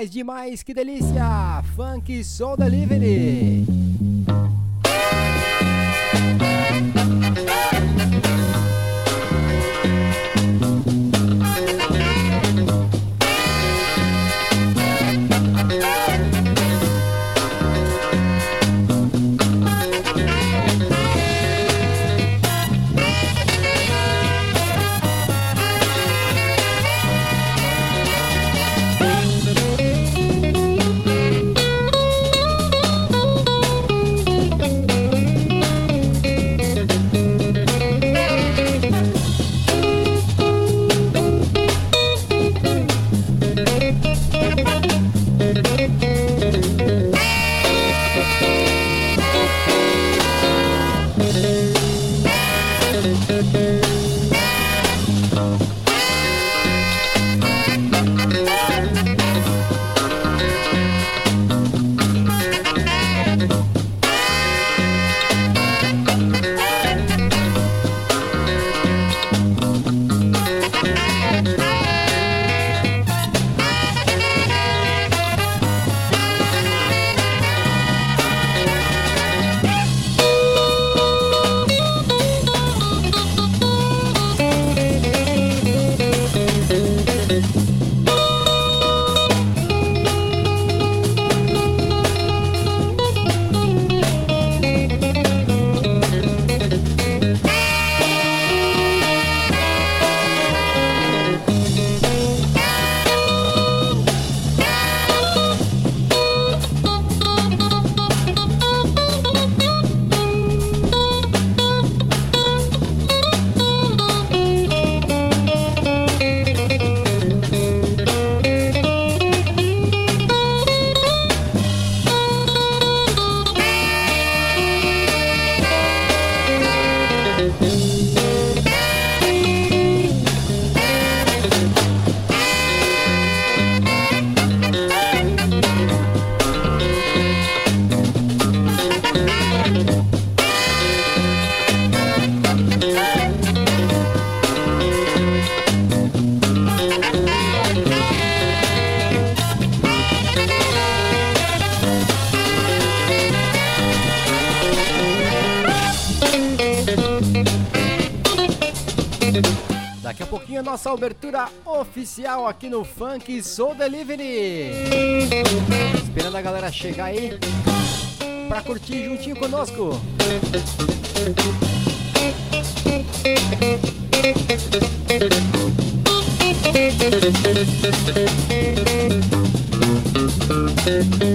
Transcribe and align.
Demais, 0.00 0.10
demais, 0.10 0.62
que 0.62 0.72
delícia! 0.72 1.62
Funk 1.76 2.24
Soul 2.24 2.56
Delivery. 2.56 3.79
Daqui 160.02 160.22
a 160.22 160.26
pouquinho 160.26 160.60
a 160.60 160.62
nossa 160.62 160.90
abertura 160.90 161.48
oficial 161.64 162.46
aqui 162.46 162.68
no 162.68 162.84
Funk 162.84 163.42
Soul 163.42 163.74
Delivery. 163.74 164.70
Esperando 166.02 166.36
a 166.36 166.42
galera 166.42 166.72
chegar 166.72 167.06
aí 167.06 167.38
para 168.48 168.62
curtir 168.62 169.04
juntinho 169.04 169.36
conosco. 169.36 170.00
Música 180.90 181.29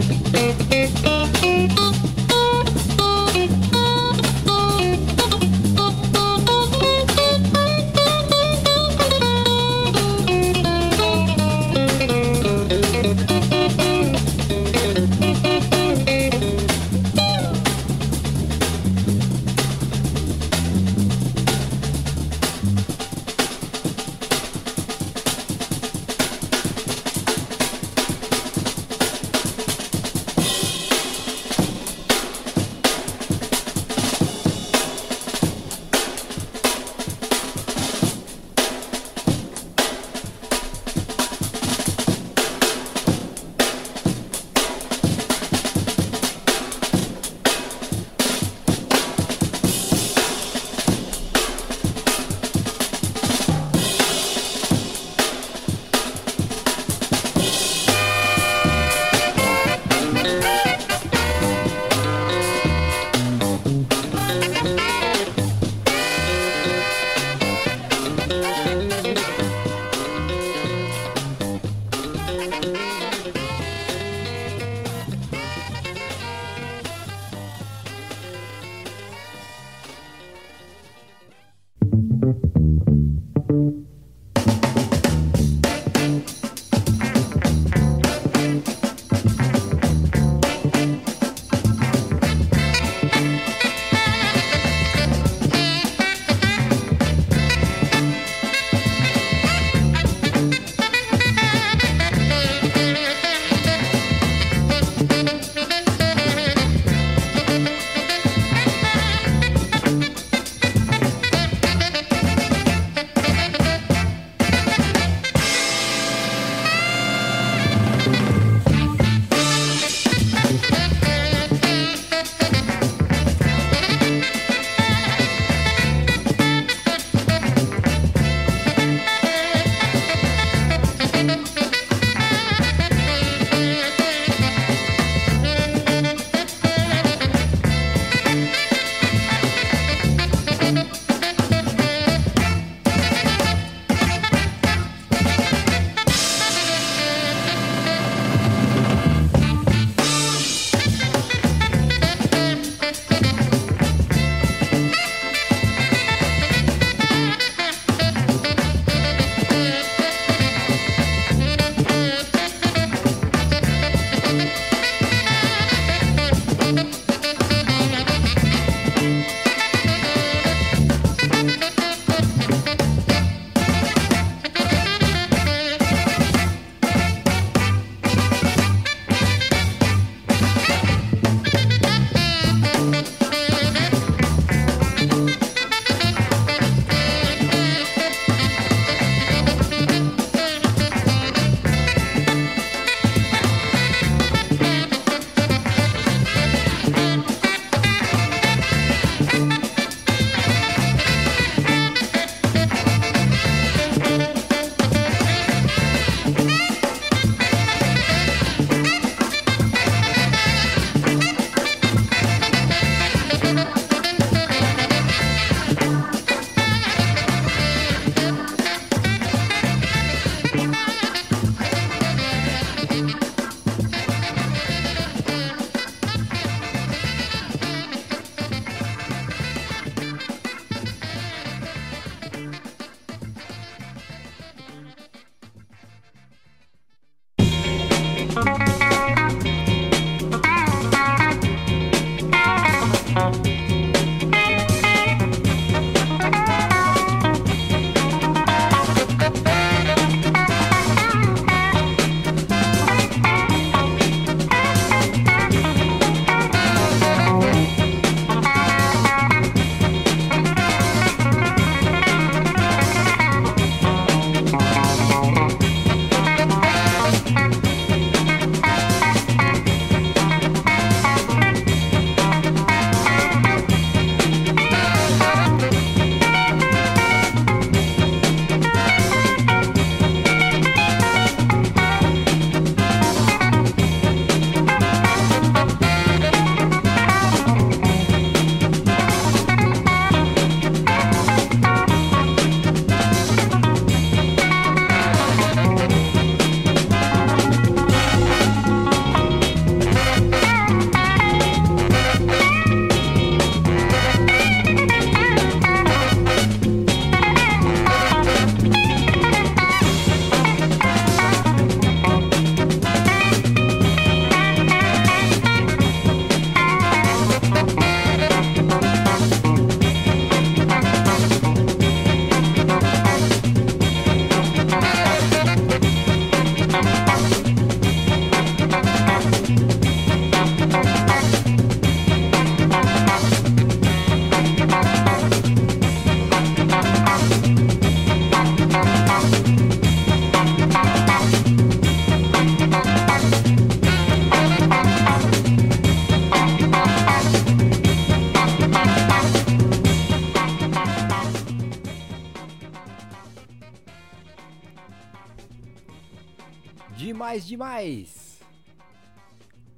demais, 357.36 357.46
demais! 357.46 358.08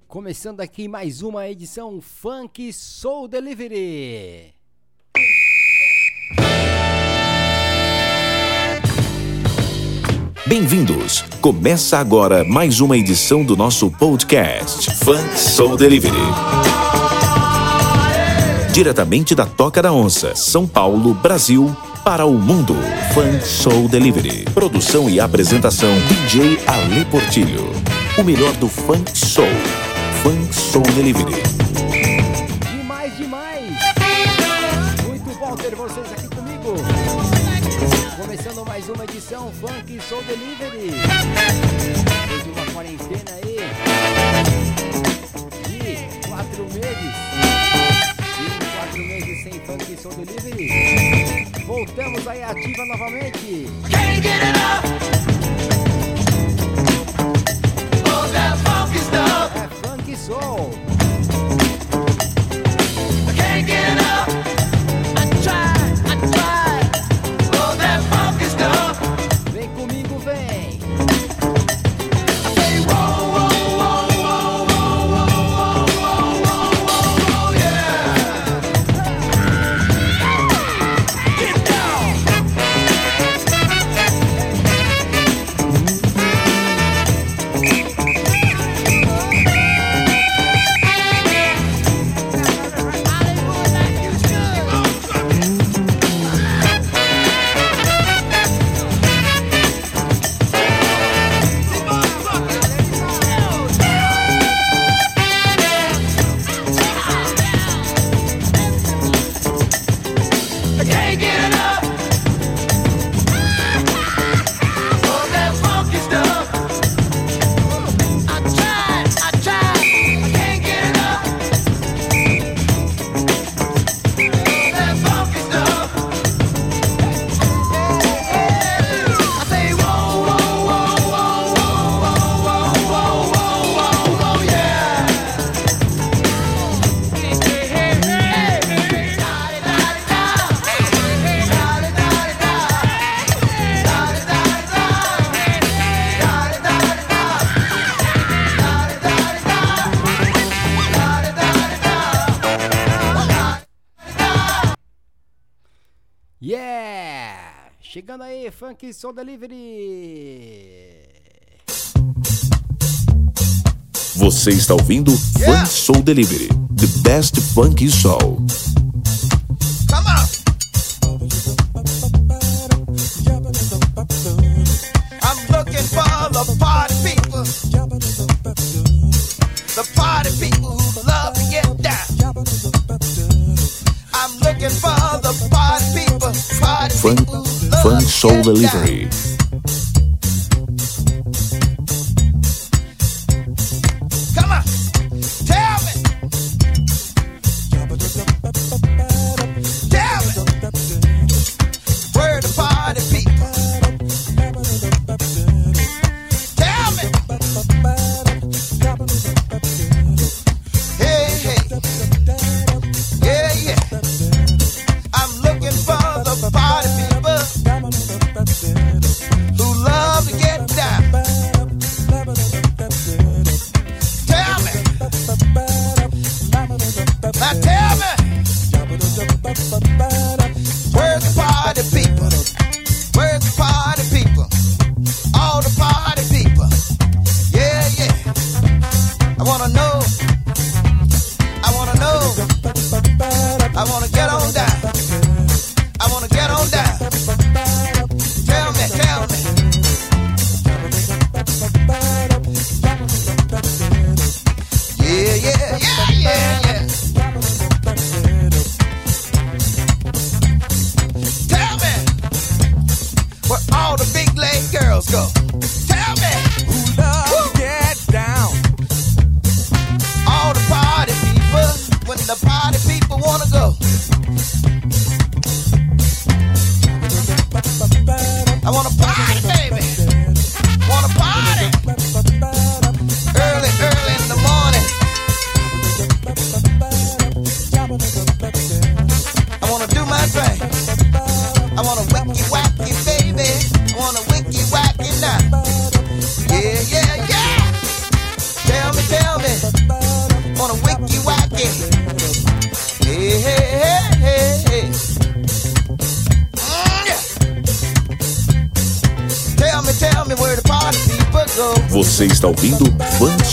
Começando 0.08 0.62
aqui 0.62 0.88
mais 0.88 1.22
uma 1.22 1.48
edição 1.48 2.00
Funk 2.00 2.72
Soul 2.72 3.28
Delivery. 3.28 4.54
Bem-vindos! 10.46 11.24
Começa 11.42 11.98
agora 11.98 12.44
mais 12.44 12.80
uma 12.80 12.98
edição 12.98 13.44
do 13.44 13.58
nosso 13.58 13.90
podcast 13.92 14.96
Funk 15.04 15.40
Soul 15.40 15.76
Delivery. 15.76 16.16
Diretamente 18.72 19.34
da 19.34 19.46
Toca 19.46 19.82
da 19.82 19.92
Onça, 19.92 20.36
São 20.36 20.68
Paulo, 20.68 21.14
Brasil 21.16 21.76
para 22.08 22.26
o 22.26 22.36
mundo. 22.36 22.74
Fun 23.14 23.42
Soul 23.42 23.90
Delivery. 23.90 24.46
Produção 24.54 25.10
e 25.10 25.20
apresentação 25.20 25.90
DJ 26.08 26.58
Ale 26.66 27.04
Portilho. 27.04 27.70
O 28.18 28.24
melhor 28.24 28.54
do 28.54 28.70
funk 28.70 29.12
soul. 29.14 29.46
Funk 30.24 30.56
Soul 30.56 30.86
Delivery. 30.96 31.34
Demais, 32.72 33.18
demais. 33.18 33.74
Muito 35.06 35.38
bom 35.38 35.54
ter 35.58 35.76
vocês 35.76 36.10
aqui 36.14 36.30
comigo. 36.34 36.76
Começando 38.16 38.66
mais 38.66 38.88
uma 38.88 39.04
edição 39.04 39.52
Funk 39.60 40.00
Soul 40.08 40.24
Delivery. 40.24 40.92
Depois 42.06 42.44
de 42.46 42.50
uma 42.52 42.66
quarentena 42.72 43.32
aí. 43.44 43.58
De 45.68 46.30
quatro 46.30 46.64
meses. 46.74 47.14
De 48.38 48.66
quatro 48.78 48.98
meses 48.98 49.44
sem 49.44 49.60
Funk 49.60 49.98
Soul 50.02 50.26
Delivery. 50.26 51.17
Voltamos 51.68 52.26
aí 52.26 52.42
ativa 52.42 52.86
novamente. 52.86 53.68
Can't 53.90 54.24
get 54.24 54.42
enough. 54.42 55.37
Funk 158.60 158.92
Soul 158.92 159.14
Delivery. 159.14 161.04
Você 164.16 164.50
está 164.50 164.74
ouvindo 164.74 165.12
yeah. 165.38 165.60
Funk 165.60 165.70
Soul 165.70 166.02
Delivery, 166.02 166.48
the 166.76 166.88
best 167.04 167.40
funk 167.54 167.88
soul. 167.88 168.47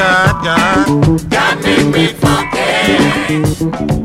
God, 0.00 0.42
God, 0.42 1.30
God 1.30 1.62
made 1.62 1.92
me 1.92 2.06
funky. 2.06 3.99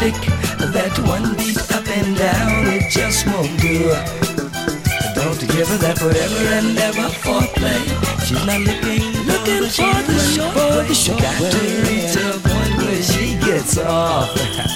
stick. 0.00 0.14
That 0.72 0.96
one 1.04 1.36
beat 1.36 1.60
up 1.76 1.86
and 1.86 2.16
down, 2.16 2.66
it 2.68 2.90
just 2.90 3.26
won't 3.26 3.52
do. 3.60 3.92
Don't 5.14 5.40
give 5.52 5.68
her 5.68 5.78
that 5.84 5.98
forever 5.98 6.42
and 6.56 6.78
ever 6.78 7.08
foreplay. 7.20 7.82
She's 8.24 8.44
not 8.46 8.60
looking, 8.60 9.04
looking 9.28 9.68
for 9.68 10.00
the 10.08 10.24
short 10.32 10.54
way. 10.56 11.20
Got 11.20 11.52
to 11.52 11.62
reach 11.84 12.16
a 12.16 12.32
point 12.48 12.74
where 12.80 13.02
she 13.02 13.36
gets 13.44 13.76
off. 13.78 14.30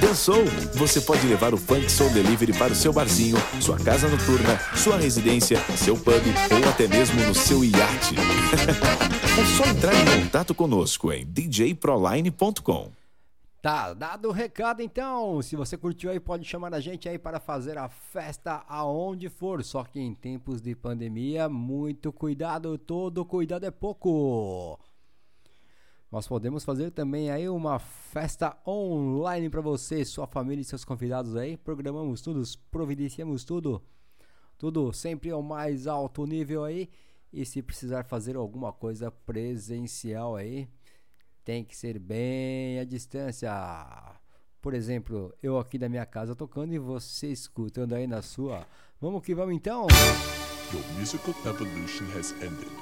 Dançou? 0.00 0.44
Você 0.74 1.00
pode 1.00 1.26
levar 1.26 1.52
o 1.52 1.56
Funk 1.56 1.90
Soul 1.90 2.10
Delivery 2.10 2.52
para 2.52 2.72
o 2.72 2.76
seu 2.76 2.92
barzinho, 2.92 3.36
sua 3.60 3.78
casa 3.78 4.08
noturna, 4.08 4.58
sua 4.76 4.96
residência, 4.96 5.58
seu 5.76 5.96
pub 5.96 6.22
ou 6.52 6.68
até 6.70 6.86
mesmo 6.86 7.20
no 7.22 7.34
seu 7.34 7.64
iate. 7.64 8.14
é 9.40 9.44
só 9.56 9.64
entrar 9.68 9.94
em 9.94 10.22
contato 10.22 10.54
conosco 10.54 11.12
em 11.12 11.26
djproline.com. 11.26 12.90
Tá, 13.60 13.92
dado 13.94 14.28
o 14.28 14.32
recado 14.32 14.80
então. 14.80 15.42
Se 15.42 15.56
você 15.56 15.76
curtiu 15.76 16.10
aí, 16.10 16.20
pode 16.20 16.44
chamar 16.44 16.72
a 16.72 16.78
gente 16.78 17.08
aí 17.08 17.18
para 17.18 17.40
fazer 17.40 17.76
a 17.76 17.88
festa 17.88 18.64
aonde 18.68 19.28
for. 19.28 19.64
Só 19.64 19.82
que 19.82 19.98
em 19.98 20.14
tempos 20.14 20.62
de 20.62 20.76
pandemia, 20.76 21.48
muito 21.48 22.12
cuidado, 22.12 22.78
todo 22.78 23.24
cuidado 23.24 23.66
é 23.66 23.70
pouco. 23.72 24.78
Nós 26.16 26.26
podemos 26.26 26.64
fazer 26.64 26.90
também 26.92 27.30
aí 27.30 27.46
uma 27.46 27.78
festa 27.78 28.56
online 28.66 29.50
para 29.50 29.60
você, 29.60 30.02
sua 30.02 30.26
família 30.26 30.62
e 30.62 30.64
seus 30.64 30.82
convidados 30.82 31.36
aí. 31.36 31.58
Programamos 31.58 32.22
tudo, 32.22 32.42
providenciamos 32.70 33.44
tudo. 33.44 33.82
Tudo 34.56 34.94
sempre 34.94 35.30
ao 35.30 35.42
mais 35.42 35.86
alto 35.86 36.24
nível 36.24 36.64
aí. 36.64 36.88
E 37.30 37.44
se 37.44 37.60
precisar 37.60 38.02
fazer 38.02 38.34
alguma 38.34 38.72
coisa 38.72 39.10
presencial 39.10 40.36
aí, 40.36 40.66
tem 41.44 41.62
que 41.62 41.76
ser 41.76 41.98
bem 41.98 42.80
à 42.80 42.84
distância. 42.84 43.52
Por 44.62 44.72
exemplo, 44.72 45.34
eu 45.42 45.58
aqui 45.58 45.76
da 45.76 45.86
minha 45.86 46.06
casa 46.06 46.34
tocando 46.34 46.72
e 46.72 46.78
você 46.78 47.26
escutando 47.26 47.94
aí 47.94 48.06
na 48.06 48.22
sua. 48.22 48.66
Vamos 48.98 49.22
que 49.22 49.34
vamos 49.34 49.54
então. 49.54 49.86
Your 50.72 50.98
musical 50.98 51.34
evolution 51.44 52.06
has 52.18 52.32
ended. 52.42 52.72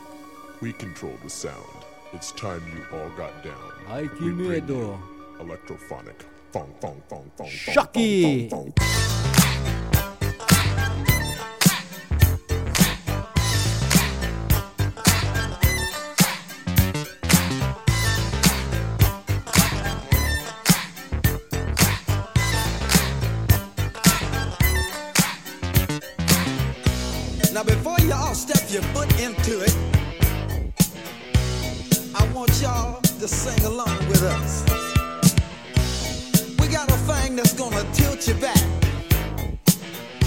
We 0.63 0.73
control 0.73 1.19
the 1.25 1.29
sound. 1.29 1.84
It's 2.15 2.31
time 2.33 2.63
you 2.73 2.85
all 2.97 3.11
got 3.17 3.43
down. 3.43 3.73
Ai 3.89 4.07
que 4.07 4.25
We 4.27 4.31
bring 4.33 4.49
medo. 4.49 4.75
you 4.75 4.99
Electrophonic. 5.41 6.15
Fong, 6.53 6.73
fong, 6.81 7.03
fong, 7.09 7.31
fong, 7.37 7.51
fong, 7.51 7.75
fong, 7.75 8.49
fong, 8.49 8.49
fong. 8.49 8.73
Now 27.53 27.63
before 27.63 27.99
y'all 28.01 28.35
step 28.35 28.63
your 28.71 28.83
foot 28.95 29.09
into 29.21 29.61
it, 29.63 29.74
I 32.17 32.25
want 32.33 32.51
y'all 32.63 33.01
to 33.01 33.27
sing 33.29 33.65
along 33.67 33.99
with 34.09 34.23
us. 34.23 34.63
We 36.61 36.69
got 36.69 36.89
a 36.89 36.97
thing 37.09 37.35
that's 37.35 37.55
gonna 37.55 37.85
tilt 37.93 38.29
you 38.29 38.35
back. 38.35 38.63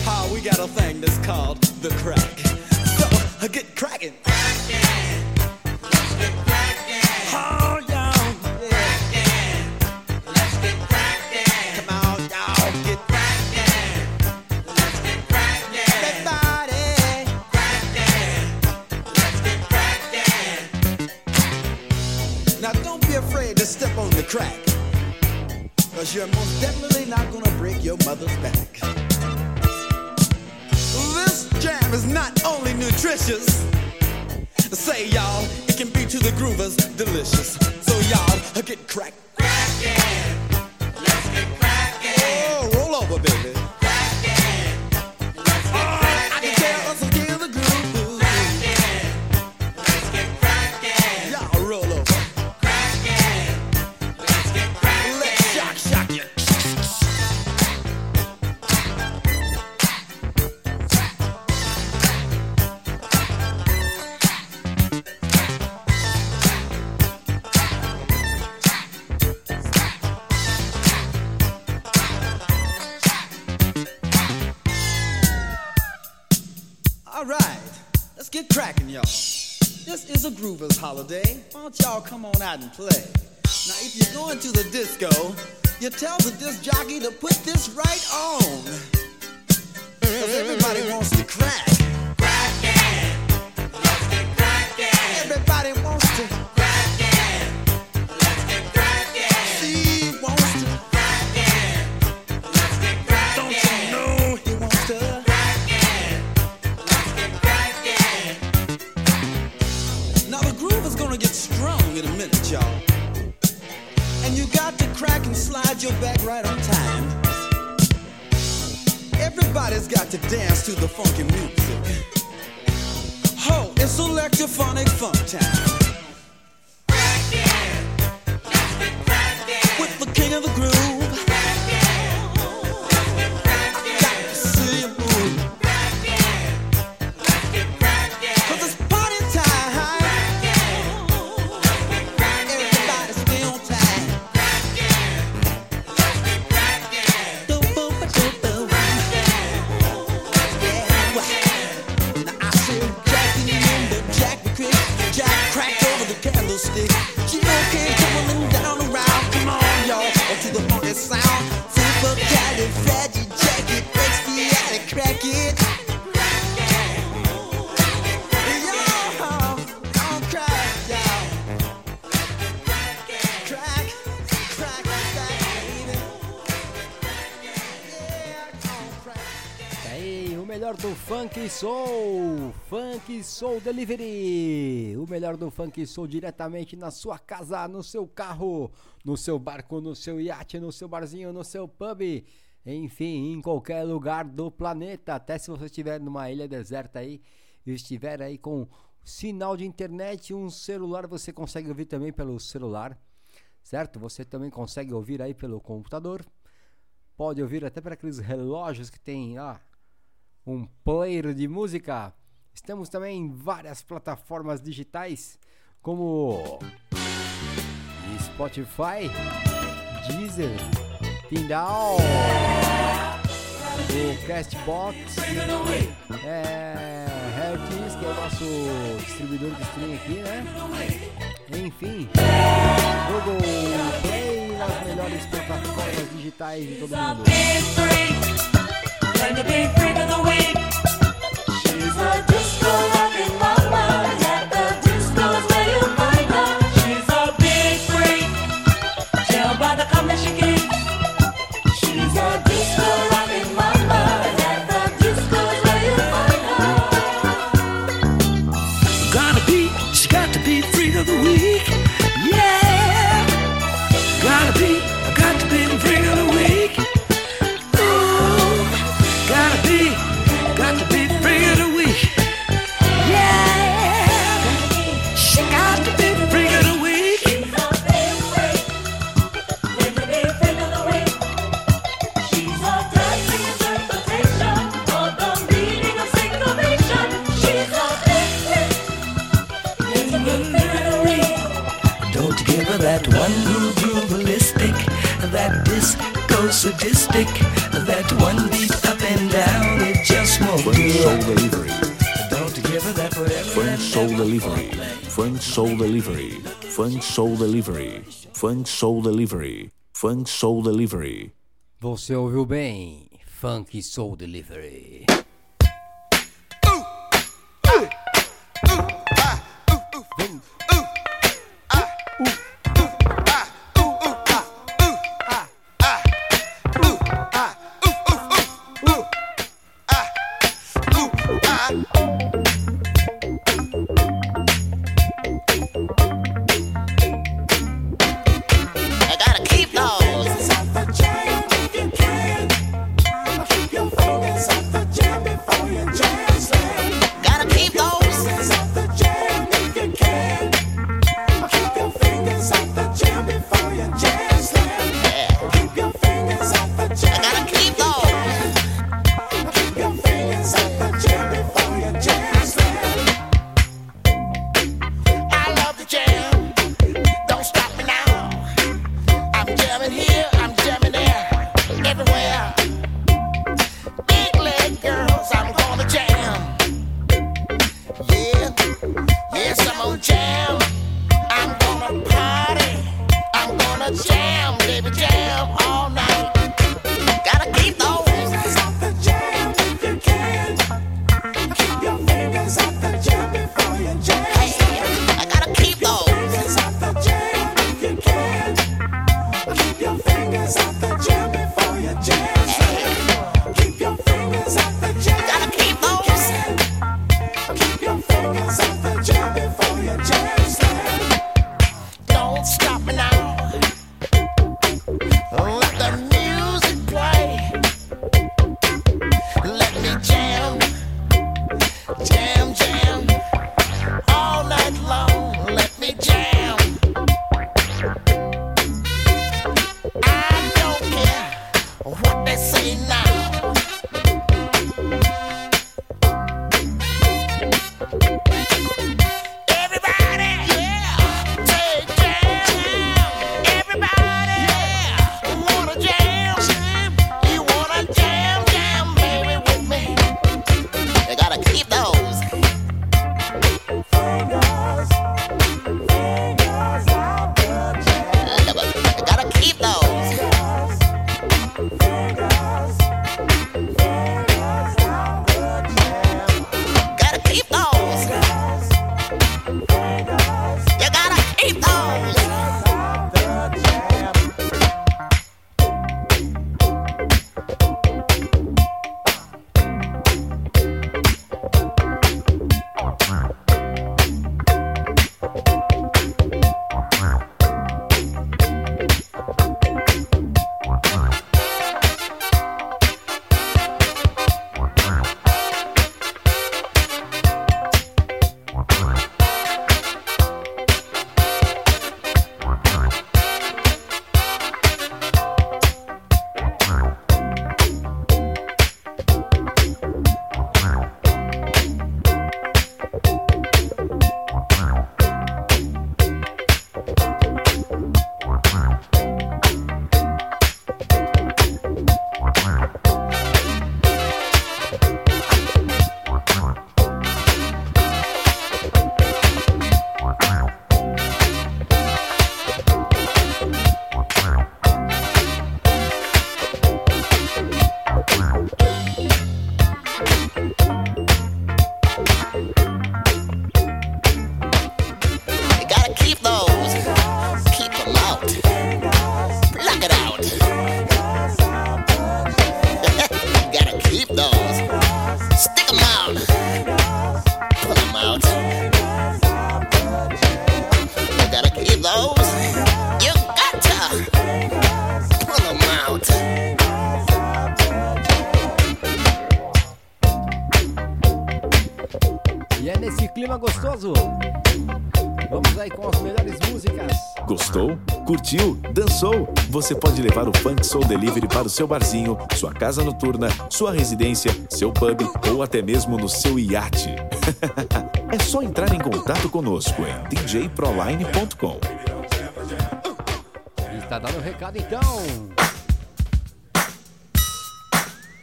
How 0.03 0.27
we 0.33 0.41
got 0.41 0.59
a 0.59 0.67
thing 0.67 0.99
that's 0.99 1.17
called 1.25 1.61
the 1.81 1.89
crack. 2.03 2.39
So 3.39 3.47
get 3.47 3.75
cracking. 3.75 4.13
To 23.67 23.73
step 23.73 23.97
on 23.97 24.09
the 24.11 24.23
crack. 24.23 24.55
Cause 25.95 26.15
you're 26.15 26.27
most 26.27 26.61
definitely 26.61 27.05
not 27.05 27.31
gonna 27.31 27.51
break 27.57 27.83
your 27.83 27.97
mother's 28.05 28.35
back. 28.37 28.69
This 30.71 31.49
jam 31.59 31.93
is 31.93 32.05
not 32.05 32.43
only 32.45 32.73
nutritious. 32.73 33.65
Say 34.57 35.09
y'all, 35.09 35.43
it 35.67 35.75
can 35.77 35.89
be 35.89 36.05
to 36.05 36.19
the 36.19 36.31
groovers 36.39 36.75
delicious. 36.97 37.57
So 37.81 37.93
y'all 38.09 38.63
get 38.63 38.87
cracked. 38.87 39.17
Crackin', 39.35 40.59
let's 40.95 41.29
get 41.35 41.47
crackin'. 41.59 42.13
Oh, 42.19 42.69
roll 42.75 42.95
over, 42.95 43.19
baby. 43.19 43.46
Right, 77.27 77.59
let's 78.15 78.29
get 78.29 78.47
cracking, 78.49 78.89
y'all. 78.89 79.01
This 79.01 80.09
is 80.09 80.25
a 80.25 80.31
groovers 80.31 80.77
holiday. 80.77 81.43
Why 81.51 81.63
don't 81.63 81.79
y'all 81.81 82.01
come 82.01 82.25
on 82.25 82.41
out 82.41 82.61
and 82.61 82.71
play? 82.71 82.87
Now, 82.87 83.75
if 83.83 83.95
you're 83.95 84.15
going 84.15 84.39
to 84.39 84.51
the 84.51 84.63
disco, 84.71 85.09
you 85.81 85.89
tell 85.89 86.17
the 86.19 86.31
disc 86.39 86.63
jockey 86.63 86.99
to 87.01 87.11
put 87.11 87.33
this 87.43 87.69
right 87.69 88.07
on. 88.13 88.63
Cause 90.01 90.35
everybody 90.35 90.89
wants 90.89 91.09
to 91.17 91.23
crack. 91.25 91.76
Crack 114.97 115.27
and 115.27 115.37
slide 115.37 115.81
your 115.83 115.91
back 116.01 116.23
right 116.23 116.43
on 116.43 116.57
time. 116.57 117.03
Everybody's 119.19 119.87
got 119.87 120.09
to 120.09 120.17
dance 120.29 120.65
to 120.65 120.71
the 120.71 120.87
funky 120.87 121.23
music. 121.23 121.53
Ho, 123.37 123.71
it's 123.75 123.99
electrophonic 123.99 124.89
funk 124.89 125.23
time. 125.27 125.76
Soul, 181.45 182.51
Funk 182.67 183.23
Soul 183.23 183.61
Delivery, 183.61 184.97
o 184.97 185.05
melhor 185.07 185.37
do 185.37 185.51
Funk 185.51 185.85
Soul 185.85 186.07
diretamente 186.07 186.75
na 186.75 186.89
sua 186.89 187.19
casa, 187.19 187.67
no 187.67 187.83
seu 187.83 188.07
carro, 188.07 188.71
no 189.05 189.15
seu 189.15 189.37
barco, 189.37 189.79
no 189.79 189.95
seu 189.95 190.19
iate, 190.19 190.59
no 190.59 190.71
seu 190.71 190.87
barzinho, 190.87 191.31
no 191.31 191.43
seu 191.43 191.67
pub, 191.67 192.01
enfim, 192.65 193.33
em 193.33 193.41
qualquer 193.41 193.83
lugar 193.83 194.25
do 194.25 194.51
planeta, 194.51 195.15
até 195.15 195.37
se 195.37 195.49
você 195.49 195.65
estiver 195.65 195.99
numa 195.99 196.29
ilha 196.31 196.47
deserta 196.47 196.99
aí, 196.99 197.21
e 197.65 197.71
estiver 197.71 198.21
aí 198.21 198.37
com 198.37 198.67
sinal 199.03 199.55
de 199.55 199.65
internet, 199.65 200.33
um 200.33 200.49
celular, 200.49 201.07
você 201.07 201.31
consegue 201.31 201.69
ouvir 201.69 201.85
também 201.85 202.11
pelo 202.11 202.39
celular, 202.39 202.99
certo? 203.61 203.99
Você 203.99 204.25
também 204.25 204.49
consegue 204.49 204.93
ouvir 204.93 205.21
aí 205.21 205.33
pelo 205.33 205.61
computador, 205.61 206.25
pode 207.15 207.41
ouvir 207.41 207.63
até 207.63 207.79
para 207.79 207.93
aqueles 207.93 208.17
relógios 208.17 208.89
que 208.89 208.99
tem, 208.99 209.37
ah, 209.37 209.61
um 210.47 210.65
player 210.83 211.33
de 211.33 211.47
música. 211.47 212.13
Estamos 212.53 212.87
também 212.89 213.19
em 213.19 213.29
várias 213.29 213.83
plataformas 213.83 214.61
digitais 214.61 215.37
como 215.81 216.59
Spotify, 218.19 219.11
Deezer, 220.07 220.57
Kindle, 221.27 221.97
o 223.91 224.27
Castbox, 224.27 224.97
é, 226.25 227.05
Hertz, 227.35 227.95
que 227.95 228.05
é 228.05 228.07
o 228.07 228.13
nosso 228.13 228.45
distribuidor 229.05 229.51
de 229.51 229.61
streaming 229.63 229.95
aqui, 229.95 230.13
né? 230.13 230.45
Enfim, 231.65 232.09
Google 233.07 233.41
Play, 234.01 234.57
nas 234.57 234.87
melhores 234.87 235.25
plataformas 235.25 236.11
digitais 236.11 236.67
de 236.67 236.75
todo 236.75 236.95
mundo. 236.95 238.56
And 239.19 239.35
the 239.35 239.43
big 239.43 239.69
freak 239.77 239.97
of 239.97 240.09
the 240.09 240.21
week. 240.29 240.57
She's 241.61 241.97
a 241.97 242.23
disco. 242.27 242.96
sadistic. 296.57 297.27
That 297.85 298.09
one 298.19 298.49
beat 298.49 298.73
up 298.89 299.01
and 299.13 299.29
down, 299.29 299.81
it 299.89 300.03
just 300.03 300.41
won't 300.41 300.61
French 300.61 300.77
do. 300.77 300.89
Soul 300.89 301.21
Delivery. 301.29 301.73
Don't 302.31 302.55
give 302.69 302.95
that 302.95 303.13
forever. 303.13 303.49
French 303.55 303.79
Soul 303.79 304.07
Delivery. 304.07 304.69
French 305.15 305.41
Soul 305.41 305.77
Delivery. 305.77 306.31
French 306.75 307.03
Soul 307.03 307.35
Delivery. 307.35 308.03
French 308.33 308.67
Soul 308.67 309.01
Delivery. 309.01 309.71
Funk 309.93 310.27
Soul 310.27 310.63
Delivery. 310.63 311.31
Você 311.79 312.15
ouviu 312.15 312.45
bem? 312.45 313.07
Funk 313.25 313.81
Soul 313.83 314.15
Delivery. 314.15 315.05
você 579.67 579.75
pode 579.75 580.01
levar 580.01 580.29
o 580.29 580.37
Funk 580.37 580.65
Soul 580.65 580.85
Delivery 580.85 581.27
para 581.27 581.45
o 581.45 581.49
seu 581.49 581.67
barzinho, 581.67 582.17
sua 582.37 582.53
casa 582.53 582.85
noturna, 582.85 583.27
sua 583.49 583.73
residência, 583.73 584.31
seu 584.49 584.71
pub 584.71 585.01
ou 585.29 585.43
até 585.43 585.61
mesmo 585.61 585.97
no 585.97 586.07
seu 586.07 586.39
iate. 586.39 586.87
é 588.09 588.17
só 588.23 588.41
entrar 588.41 588.73
em 588.73 588.79
contato 588.79 589.29
conosco 589.29 589.81
em 589.81 590.25
djproline.com. 590.25 591.59
Está 593.77 593.99
dando 593.99 594.19
um 594.19 594.21
recado 594.21 594.57
então. 594.57 595.03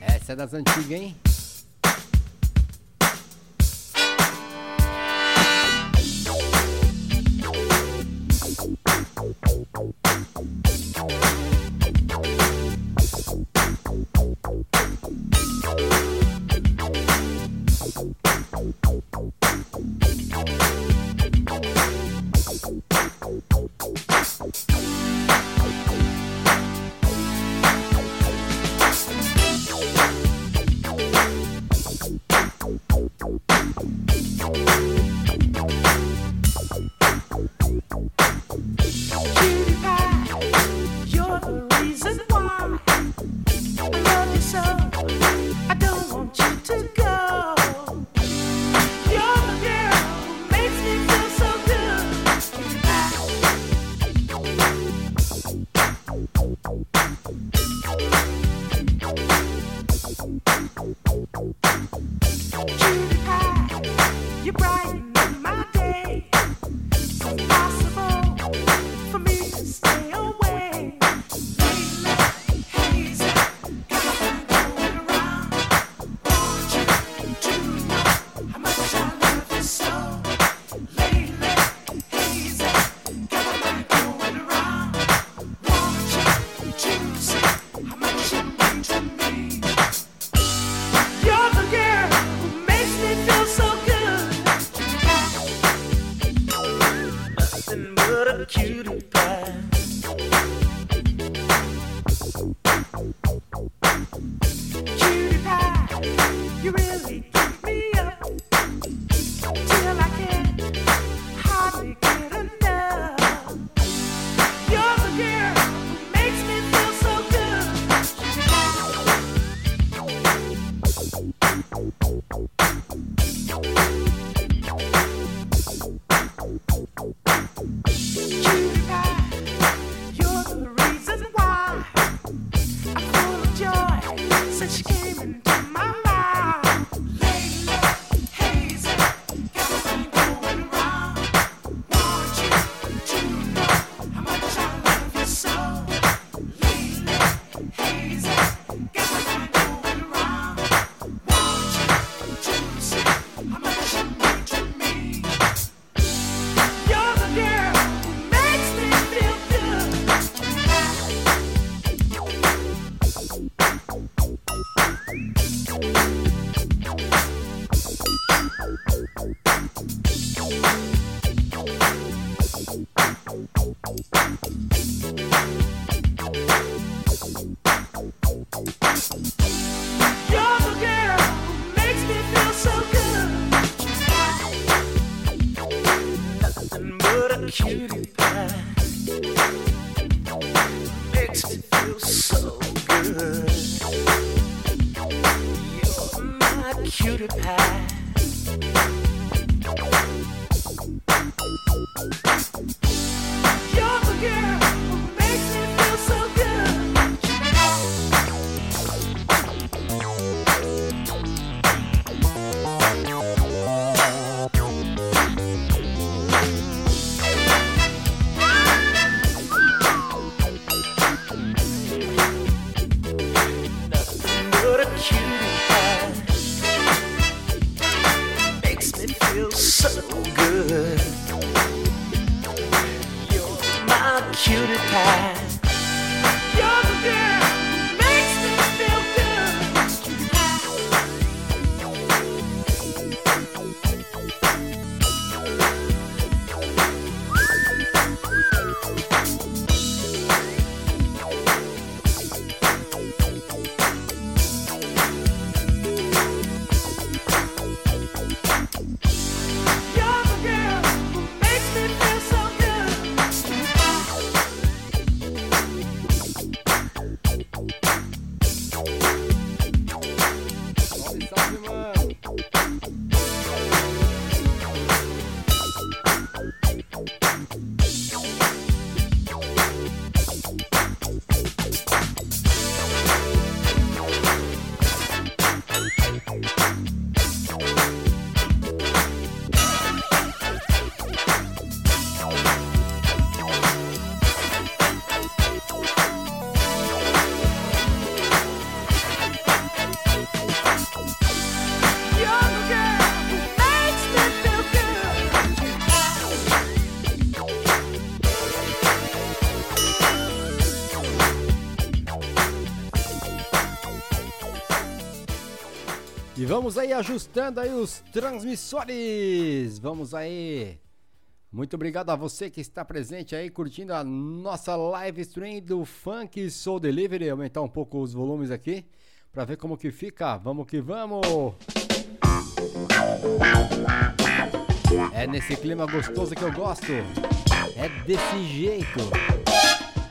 Essa 0.00 0.32
é 0.32 0.36
das 0.36 0.54
antigas, 0.54 0.90
hein? 0.90 1.14
Vamos 316.54 316.78
aí 316.78 316.92
ajustando 316.92 317.58
aí 317.58 317.74
os 317.74 317.98
transmissores. 318.12 319.76
Vamos 319.80 320.14
aí. 320.14 320.78
Muito 321.50 321.74
obrigado 321.74 322.10
a 322.10 322.14
você 322.14 322.48
que 322.48 322.60
está 322.60 322.84
presente 322.84 323.34
aí 323.34 323.50
curtindo 323.50 323.92
a 323.92 324.04
nossa 324.04 324.76
live 324.76 325.20
stream 325.22 325.60
do 325.60 325.84
Funk 325.84 326.48
Soul 326.52 326.78
Delivery. 326.78 327.28
Aumentar 327.28 327.60
um 327.60 327.68
pouco 327.68 328.00
os 328.00 328.12
volumes 328.12 328.52
aqui 328.52 328.84
para 329.32 329.44
ver 329.44 329.56
como 329.56 329.76
que 329.76 329.90
fica. 329.90 330.36
Vamos 330.36 330.68
que 330.68 330.80
vamos. 330.80 331.26
É 335.12 335.26
nesse 335.26 335.56
clima 335.56 335.86
gostoso 335.86 336.36
que 336.36 336.42
eu 336.42 336.52
gosto. 336.52 336.92
É 337.74 337.88
desse 338.06 338.44
jeito. 338.44 339.00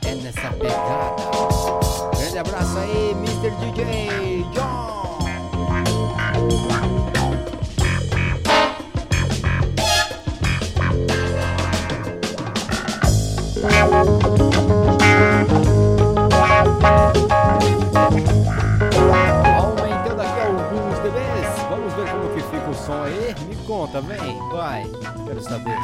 É 0.06 0.14
nessa 0.16 0.52
pegada. 0.52 1.22
Grande 2.18 2.36
abraço 2.36 2.76
aí, 2.76 3.12
Mr. 3.12 3.50
DJ 3.72 4.42
John. 4.52 4.93
Conta, 23.66 24.00
vem, 24.00 24.38
vai. 24.50 24.84
Quero 25.26 25.42
saber. 25.42 25.76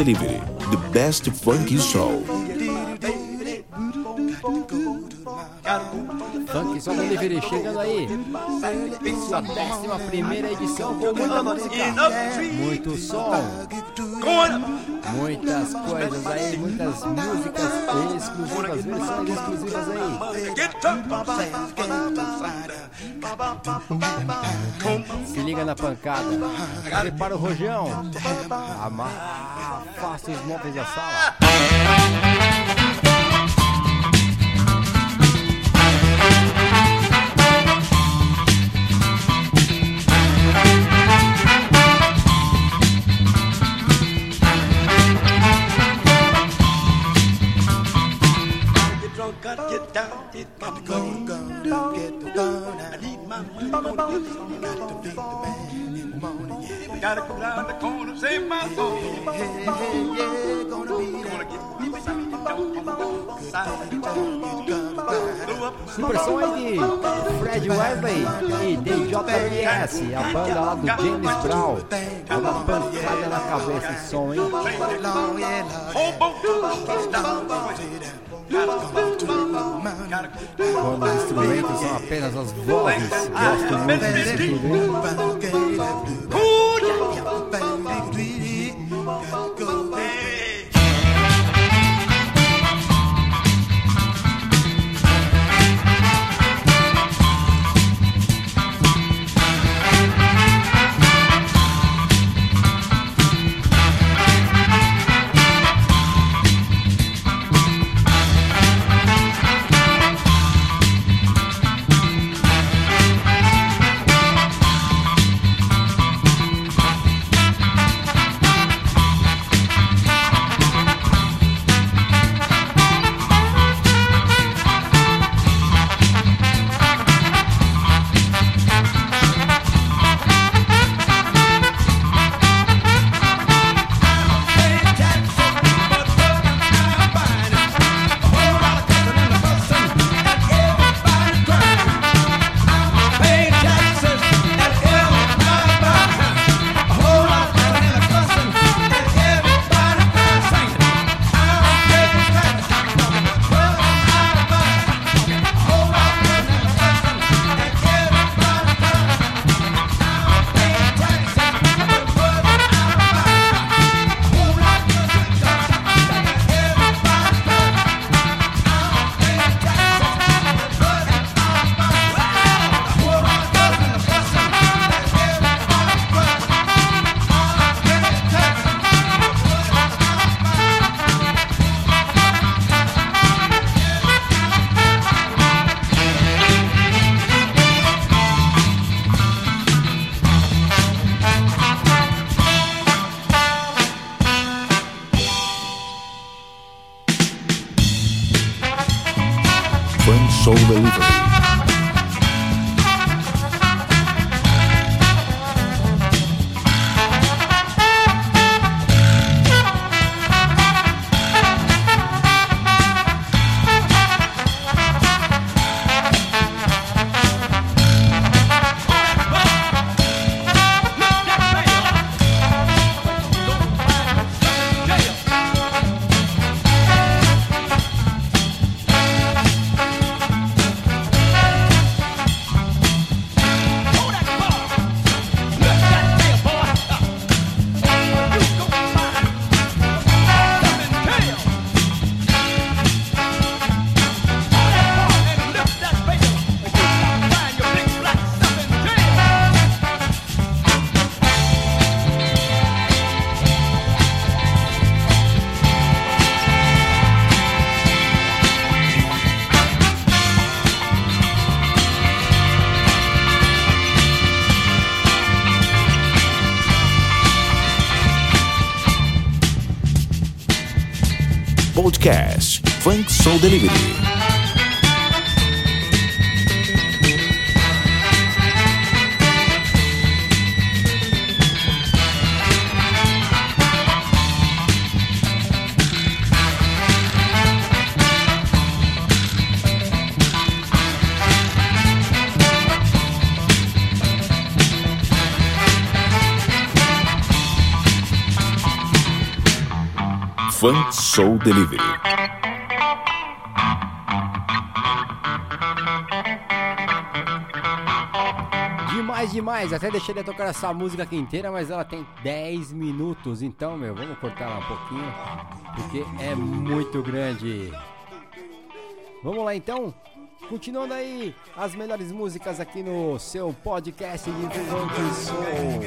Delivery, 0.00 0.40
the 0.70 0.80
best 0.94 1.28
funk 1.30 1.68
show. 1.78 2.22
Funk 6.46 6.80
Soul 6.80 6.96
Delivery 6.96 7.38
chegando 7.42 7.80
aí. 7.80 8.08
Sua 9.28 9.42
décima 9.42 9.98
primeira 9.98 10.52
edição 10.52 10.98
com 10.98 11.12
muita 11.12 11.42
música, 11.42 11.74
muito 12.54 12.96
som, 12.96 13.30
muitas 15.16 15.74
coisas 15.74 16.26
aí, 16.26 16.56
muitas 16.56 17.04
músicas 17.04 17.72
exclusivas, 18.16 18.84
versões 18.86 19.28
exclusivas 19.28 19.86
aí. 19.90 20.12
Se 25.26 25.40
liga 25.40 25.64
na 25.64 25.74
pancada. 25.74 26.38
Prepara 27.00 27.34
o 27.34 27.38
rojão. 27.38 27.88
Faça 30.00 30.30
os 30.30 30.44
móveis 30.44 30.74
da 30.74 30.84
sala. 30.84 31.36
Get 49.70 49.92
down, 49.92 50.30
gotta 57.00 57.22
go 57.26 57.40
down 57.40 57.66
the 57.66 57.72
corner, 57.74 58.16
save 58.16 58.46
my 58.46 58.68
soul. 58.74 58.98
Yeah, 59.00 60.64
gonna 60.68 60.98
be. 60.98 61.22
Gonna 61.22 61.44
get 61.44 61.80
me 61.80 61.90
Super 65.88 66.18
som 66.18 66.38
aí 66.38 66.78
de 66.78 67.38
Fred 67.40 67.68
Wesley 67.68 68.24
e 68.62 68.76
DJBS, 68.76 70.14
a 70.14 70.22
banda 70.32 70.60
lá 70.60 70.74
do 70.74 70.86
James 70.86 71.36
Brown. 71.42 71.78
Dá 72.26 72.38
uma 72.38 72.64
pancada 72.64 73.26
na 73.28 73.40
cabeça 73.40 73.92
esse 73.92 74.08
som, 74.08 74.32
hein? 74.32 74.40
Quando 80.72 81.04
os 81.04 81.14
instrumentos 81.22 81.78
são 81.78 81.96
apenas 81.96 82.36
as 82.36 82.52
vozes. 82.52 83.08
Gosto 83.08 83.78
muito 83.78 84.04
disso 84.12 84.36
tudo, 84.36 84.68
Soul 273.20 273.38
Delivery. 273.38 273.68
Funk 300.52 300.92
Soul 300.92 301.38
Delivery. 301.38 302.09
Demais. 309.30 309.72
Até 309.72 309.90
deixei 309.90 310.14
de 310.14 310.24
tocar 310.24 310.48
essa 310.48 310.72
música 310.72 311.04
aqui 311.04 311.16
inteira, 311.16 311.52
mas 311.52 311.70
ela 311.70 311.84
tem 311.84 312.06
10 312.22 312.72
minutos. 312.72 313.42
Então, 313.42 313.76
meu, 313.76 313.94
vamos 313.94 314.18
cortar 314.18 314.58
um 314.58 314.62
pouquinho, 314.66 315.14
porque 315.76 316.04
é 316.22 316.34
muito 316.34 317.02
grande. 317.02 317.72
Vamos 319.22 319.44
lá 319.44 319.54
então. 319.54 319.94
Continuando 320.48 320.94
aí 320.94 321.34
as 321.56 321.76
melhores 321.76 322.10
músicas 322.10 322.58
aqui 322.58 322.82
no 322.82 323.18
seu 323.20 323.54
podcast 323.62 324.28
de 324.28 324.58
Funk 324.58 325.14
Soul. 325.14 325.80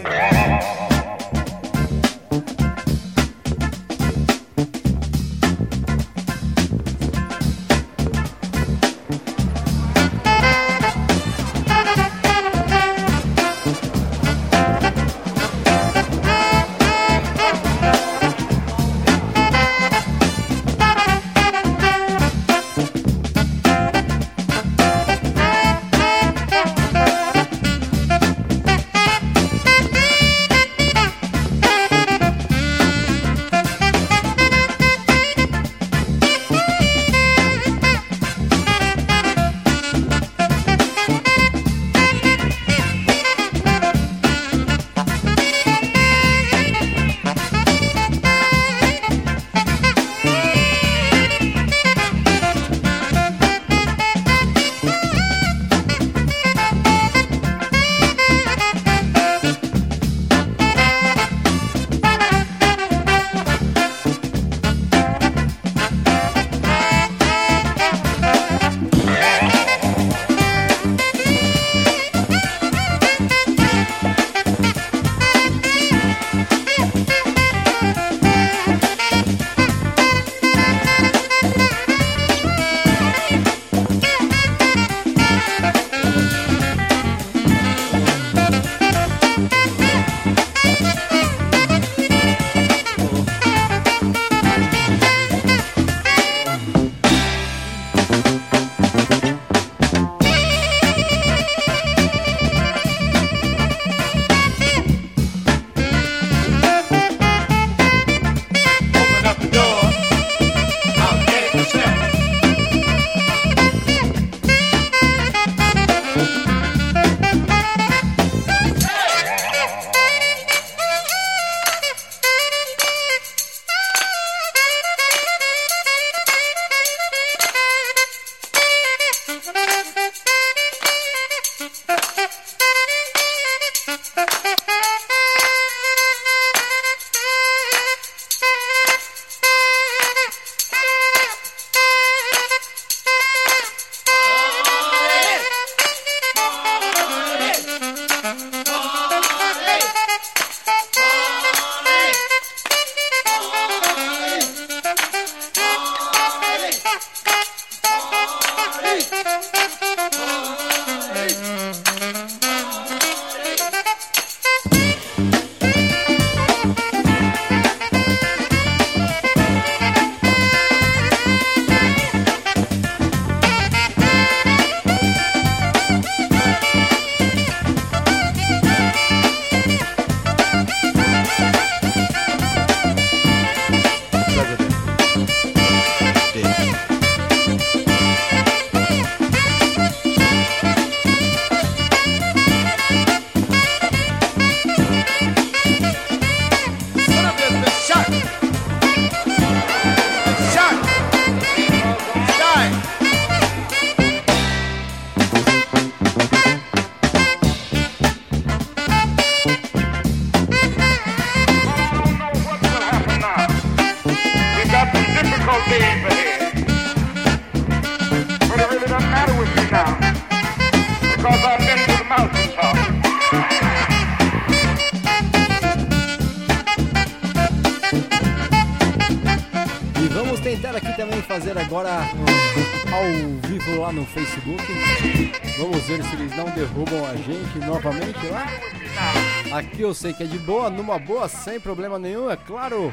Eu 239.94 239.96
sei 239.96 240.12
que 240.12 240.24
é 240.24 240.26
de 240.26 240.40
boa, 240.40 240.72
numa 240.72 240.98
boa, 240.98 241.30
sem 241.30 241.60
problema 241.60 242.00
nenhum, 242.00 242.28
é 242.28 242.36
claro. 242.36 242.92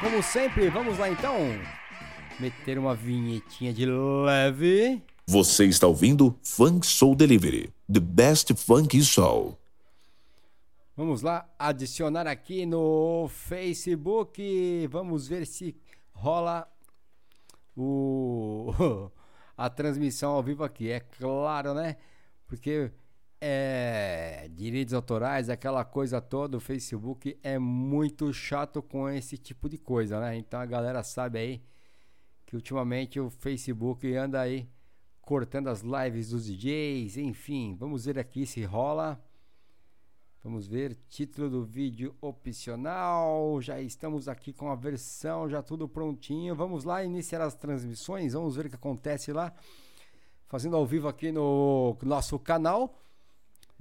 Como 0.00 0.22
sempre, 0.22 0.68
vamos 0.68 0.96
lá 0.96 1.10
então. 1.10 1.36
Meter 2.38 2.78
uma 2.78 2.94
vinhetinha 2.94 3.72
de 3.72 3.84
leve. 3.84 5.02
Você 5.26 5.64
está 5.64 5.88
ouvindo 5.88 6.38
Funk 6.44 6.86
Soul 6.86 7.16
Delivery, 7.16 7.74
the 7.92 7.98
best 7.98 8.54
funk 8.54 9.02
soul. 9.02 9.58
Vamos 10.96 11.22
lá, 11.22 11.44
adicionar 11.58 12.28
aqui 12.28 12.64
no 12.64 13.28
Facebook. 13.28 14.86
Vamos 14.92 15.26
ver 15.26 15.44
se 15.44 15.74
rola 16.12 16.68
o 17.76 19.10
a 19.58 19.68
transmissão 19.68 20.30
ao 20.34 20.42
vivo 20.42 20.62
aqui. 20.62 20.88
É 20.88 21.00
claro, 21.00 21.74
né? 21.74 21.96
Porque 22.46 22.92
é 23.44 24.48
direitos 24.52 24.94
autorais, 24.94 25.50
aquela 25.50 25.84
coisa 25.84 26.20
toda, 26.20 26.56
o 26.56 26.60
Facebook 26.60 27.36
é 27.42 27.58
muito 27.58 28.32
chato 28.32 28.80
com 28.80 29.08
esse 29.08 29.36
tipo 29.36 29.68
de 29.68 29.78
coisa, 29.78 30.20
né? 30.20 30.36
Então 30.36 30.60
a 30.60 30.66
galera 30.66 31.02
sabe 31.02 31.40
aí 31.40 31.62
que 32.46 32.54
ultimamente 32.54 33.18
o 33.18 33.28
Facebook 33.28 34.14
anda 34.14 34.40
aí 34.40 34.68
cortando 35.20 35.66
as 35.66 35.80
lives 35.82 36.30
dos 36.30 36.46
DJs, 36.46 37.16
enfim, 37.16 37.74
vamos 37.74 38.04
ver 38.04 38.16
aqui 38.16 38.46
se 38.46 38.62
rola. 38.62 39.20
Vamos 40.44 40.66
ver, 40.66 40.96
título 41.08 41.48
do 41.48 41.64
vídeo 41.64 42.16
opcional. 42.20 43.60
Já 43.60 43.80
estamos 43.80 44.26
aqui 44.26 44.52
com 44.52 44.70
a 44.70 44.74
versão, 44.74 45.48
já 45.48 45.62
tudo 45.62 45.88
prontinho. 45.88 46.54
Vamos 46.56 46.82
lá 46.82 47.04
iniciar 47.04 47.40
as 47.40 47.54
transmissões. 47.54 48.32
Vamos 48.32 48.56
ver 48.56 48.66
o 48.66 48.68
que 48.68 48.74
acontece 48.74 49.32
lá. 49.32 49.54
Fazendo 50.48 50.74
ao 50.74 50.84
vivo 50.84 51.06
aqui 51.06 51.30
no 51.30 51.96
nosso 52.02 52.40
canal 52.40 52.98